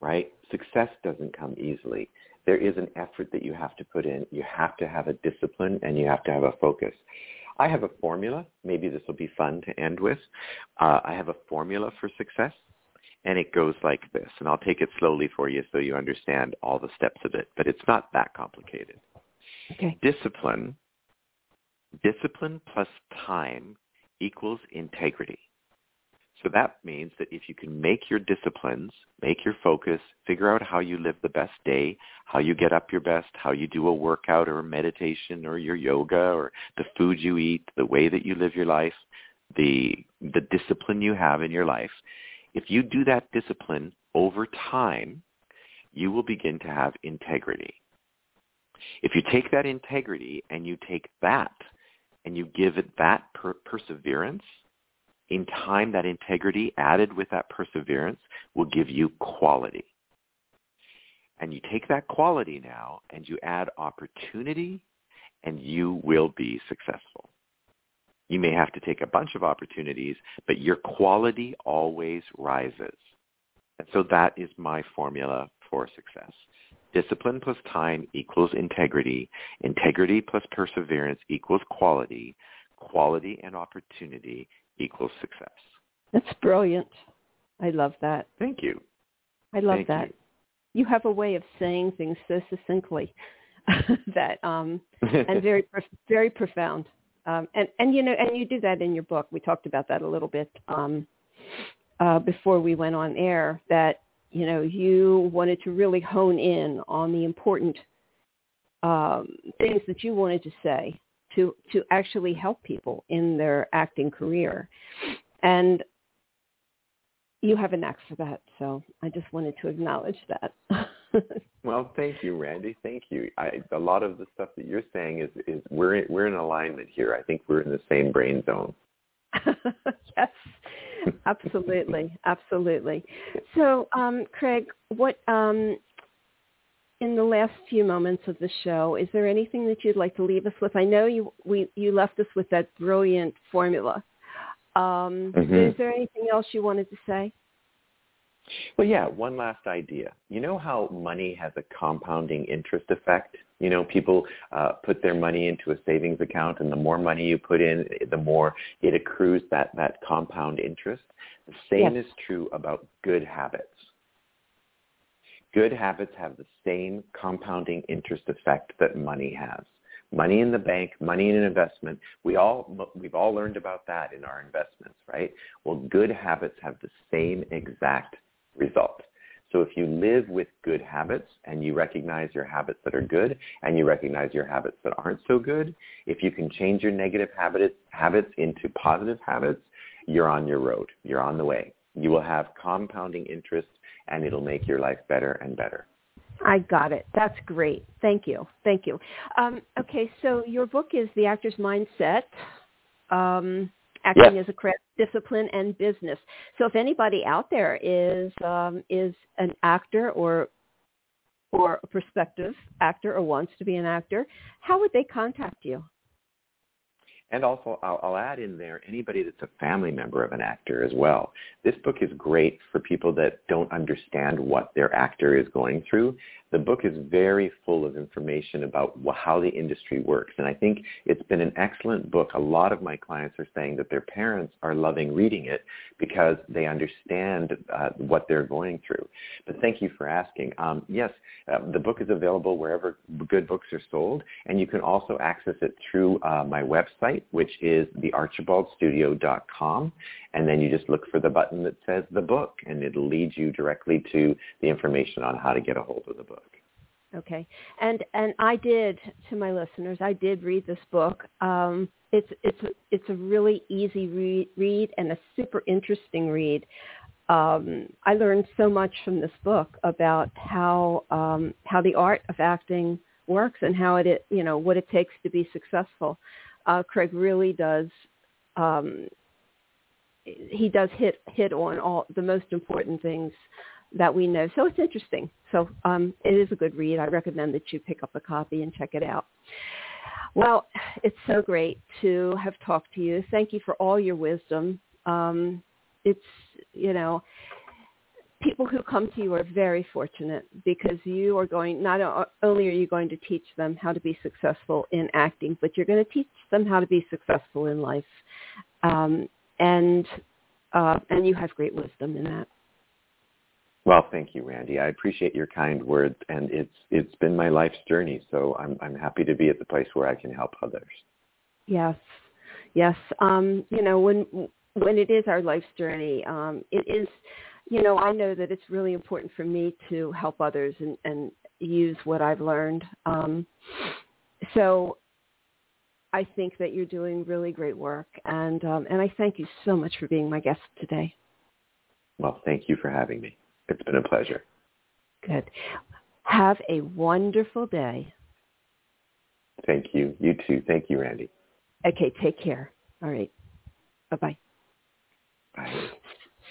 [0.00, 0.30] right?
[0.50, 2.10] Success doesn't come easily.
[2.46, 4.26] There is an effort that you have to put in.
[4.30, 6.94] You have to have a discipline and you have to have a focus.
[7.58, 8.46] I have a formula.
[8.64, 10.18] Maybe this will be fun to end with.
[10.80, 12.52] Uh, I have a formula for success,
[13.24, 14.28] and it goes like this.
[14.38, 17.48] And I'll take it slowly for you so you understand all the steps of it.
[17.56, 19.00] But it's not that complicated.
[19.72, 19.98] Okay.
[20.02, 20.76] Discipline,
[22.02, 22.88] discipline plus
[23.26, 23.76] time
[24.20, 25.38] equals integrity.
[26.42, 30.62] So that means that if you can make your disciplines, make your focus, figure out
[30.62, 33.88] how you live the best day, how you get up your best, how you do
[33.88, 38.08] a workout or a meditation or your yoga or the food you eat, the way
[38.08, 38.94] that you live your life,
[39.56, 41.90] the the discipline you have in your life,
[42.54, 45.22] if you do that discipline over time,
[45.92, 47.74] you will begin to have integrity.
[49.02, 51.52] If you take that integrity and you take that
[52.24, 54.42] and you give it that per- perseverance,
[55.30, 58.20] in time that integrity added with that perseverance
[58.54, 59.84] will give you quality.
[61.40, 64.80] And you take that quality now and you add opportunity
[65.44, 67.30] and you will be successful.
[68.28, 70.16] You may have to take a bunch of opportunities,
[70.46, 72.96] but your quality always rises.
[73.78, 76.32] And so that is my formula for success.
[76.94, 79.28] Discipline plus time equals integrity.
[79.62, 82.34] Integrity plus perseverance equals quality.
[82.76, 85.48] Quality and opportunity equals success.
[86.12, 86.88] That's brilliant.
[87.60, 88.28] I love that.
[88.38, 88.80] Thank you.
[89.54, 90.08] I love Thank that.
[90.08, 90.14] you.
[90.74, 90.84] You.
[90.86, 93.12] have a way of saying things so succinctly
[94.14, 95.66] that um and very
[96.08, 96.86] very profound.
[97.26, 99.26] Um, and and you know and you do that in your book.
[99.30, 101.06] We talked about that a little bit um,
[102.00, 103.60] uh, before we went on air.
[103.68, 104.00] That
[104.30, 107.76] you know you wanted to really hone in on the important
[108.82, 110.98] um, things that you wanted to say
[111.34, 114.68] to to actually help people in their acting career,
[115.42, 115.82] and
[117.42, 118.40] you have a knack for that.
[118.58, 120.54] So I just wanted to acknowledge that.
[121.64, 122.76] well, thank you, Randi.
[122.82, 123.30] Thank you.
[123.38, 126.88] I, a lot of the stuff that you're saying is is we're we're in alignment
[126.90, 127.16] here.
[127.18, 128.74] I think we're in the same brain zone.
[130.16, 130.30] yes,
[131.26, 133.04] absolutely, absolutely.
[133.54, 135.76] So, um, Craig, what um,
[137.00, 140.24] in the last few moments of the show, is there anything that you'd like to
[140.24, 140.74] leave us with?
[140.76, 144.02] I know you we you left us with that brilliant formula.
[144.76, 145.54] Um, mm-hmm.
[145.54, 147.32] Is there anything else you wanted to say?
[148.76, 150.12] Well, yeah, one last idea.
[150.30, 153.36] You know how money has a compounding interest effect?
[153.60, 157.26] You know, people uh, put their money into a savings account, and the more money
[157.26, 161.02] you put in, the more it accrues that, that compound interest.
[161.46, 162.04] The same yes.
[162.04, 163.64] is true about good habits.
[165.54, 169.64] Good habits have the same compounding interest effect that money has.
[170.12, 174.12] Money in the bank, money in an investment, we all, we've all learned about that
[174.12, 175.32] in our investments, right?
[175.64, 178.16] Well, good habits have the same exact
[178.56, 179.02] result.
[179.52, 183.38] So if you live with good habits and you recognize your habits that are good
[183.62, 185.74] and you recognize your habits that aren't so good,
[186.06, 189.60] if you can change your negative habits, habits into positive habits,
[190.06, 190.88] you're on your road.
[191.02, 191.72] You're on the way.
[191.94, 193.68] You will have compounding interest
[194.08, 195.86] and it'll make your life better and better.
[196.44, 197.06] I got it.
[197.14, 197.84] That's great.
[198.00, 198.46] Thank you.
[198.64, 199.00] Thank you.
[199.36, 202.22] Um, okay, so your book is The Actor's Mindset,
[203.10, 203.70] um,
[204.04, 204.44] Acting yes.
[204.44, 206.18] as a Craft, Discipline, and Business.
[206.58, 210.48] So if anybody out there is um, is an actor or
[211.52, 214.26] or a prospective actor or wants to be an actor,
[214.60, 215.82] how would they contact you?
[217.30, 220.82] And also, I'll, I'll, add in there anybody that's a family member of an actor
[220.82, 221.32] as well.
[221.62, 226.16] This book is great for people that don't understand what their actor is going through
[226.50, 230.32] the book is very full of information about how the industry works.
[230.38, 232.30] And I think it's been an excellent book.
[232.34, 235.64] A lot of my clients are saying that their parents are loving reading it
[235.98, 239.06] because they understand uh, what they're going through.
[239.46, 240.52] But thank you for asking.
[240.56, 241.10] Um, yes,
[241.52, 242.96] uh, the book is available wherever
[243.28, 246.62] good books are sold, and you can also access it through uh, my
[247.18, 249.92] website, which is thearchibaldstudio.com.
[250.34, 253.32] And then you just look for the button that says the book, and it'll lead
[253.36, 256.44] you directly to the information on how to get a hold of the book.
[257.16, 257.46] Okay,
[257.80, 258.98] and and I did
[259.30, 261.24] to my listeners, I did read this book.
[261.40, 262.58] Um, it's it's
[262.90, 266.66] it's a really easy read, read and a super interesting read.
[267.30, 272.34] Um, I learned so much from this book about how um, how the art of
[272.40, 276.18] acting works and how it you know what it takes to be successful.
[276.68, 277.88] Uh, Craig really does
[278.56, 279.08] um,
[280.24, 283.32] he does hit hit on all the most important things
[283.92, 284.48] that we know.
[284.54, 285.30] So it's interesting.
[285.50, 286.98] So um, it is a good read.
[286.98, 289.26] I recommend that you pick up a copy and check it out.
[290.34, 290.68] Well,
[291.02, 293.24] it's so great to have talked to you.
[293.30, 294.78] Thank you for all your wisdom.
[295.06, 295.62] Um,
[296.04, 296.20] it's
[296.74, 297.22] you know
[298.42, 302.72] people who come to you are very fortunate because you are going not only are
[302.72, 306.10] you going to teach them how to be successful in acting but you're going to
[306.10, 308.04] teach them how to be successful in life.
[308.82, 309.28] Um,
[309.58, 310.06] and
[310.72, 312.46] uh, and you have great wisdom in that.
[313.84, 314.78] Well thank you randi.
[314.78, 318.94] I appreciate your kind words and it's it's been my life's journey so i'm i'm
[318.94, 320.82] happy to be at the place where i can help others.
[321.66, 321.96] Yes.
[322.74, 327.08] Yes um, you know when when it is our life's journey um, it is
[327.70, 331.30] you know, I know that it's really important for me to help others and, and
[331.60, 332.84] use what I've learned.
[333.06, 333.46] Um,
[334.54, 334.98] so
[336.12, 339.76] I think that you're doing really great work, and um, and I thank you so
[339.76, 341.14] much for being my guest today.
[342.18, 343.36] Well, thank you for having me.
[343.68, 344.44] It's been a pleasure.
[345.26, 345.44] Good.
[346.22, 348.12] Have a wonderful day.
[349.66, 350.16] Thank you.
[350.18, 350.62] You too.
[350.66, 351.28] Thank you, Randi.
[351.86, 352.72] Okay, take care.
[353.02, 353.30] All right.
[354.10, 354.36] Bye-bye.
[355.56, 355.90] Bye.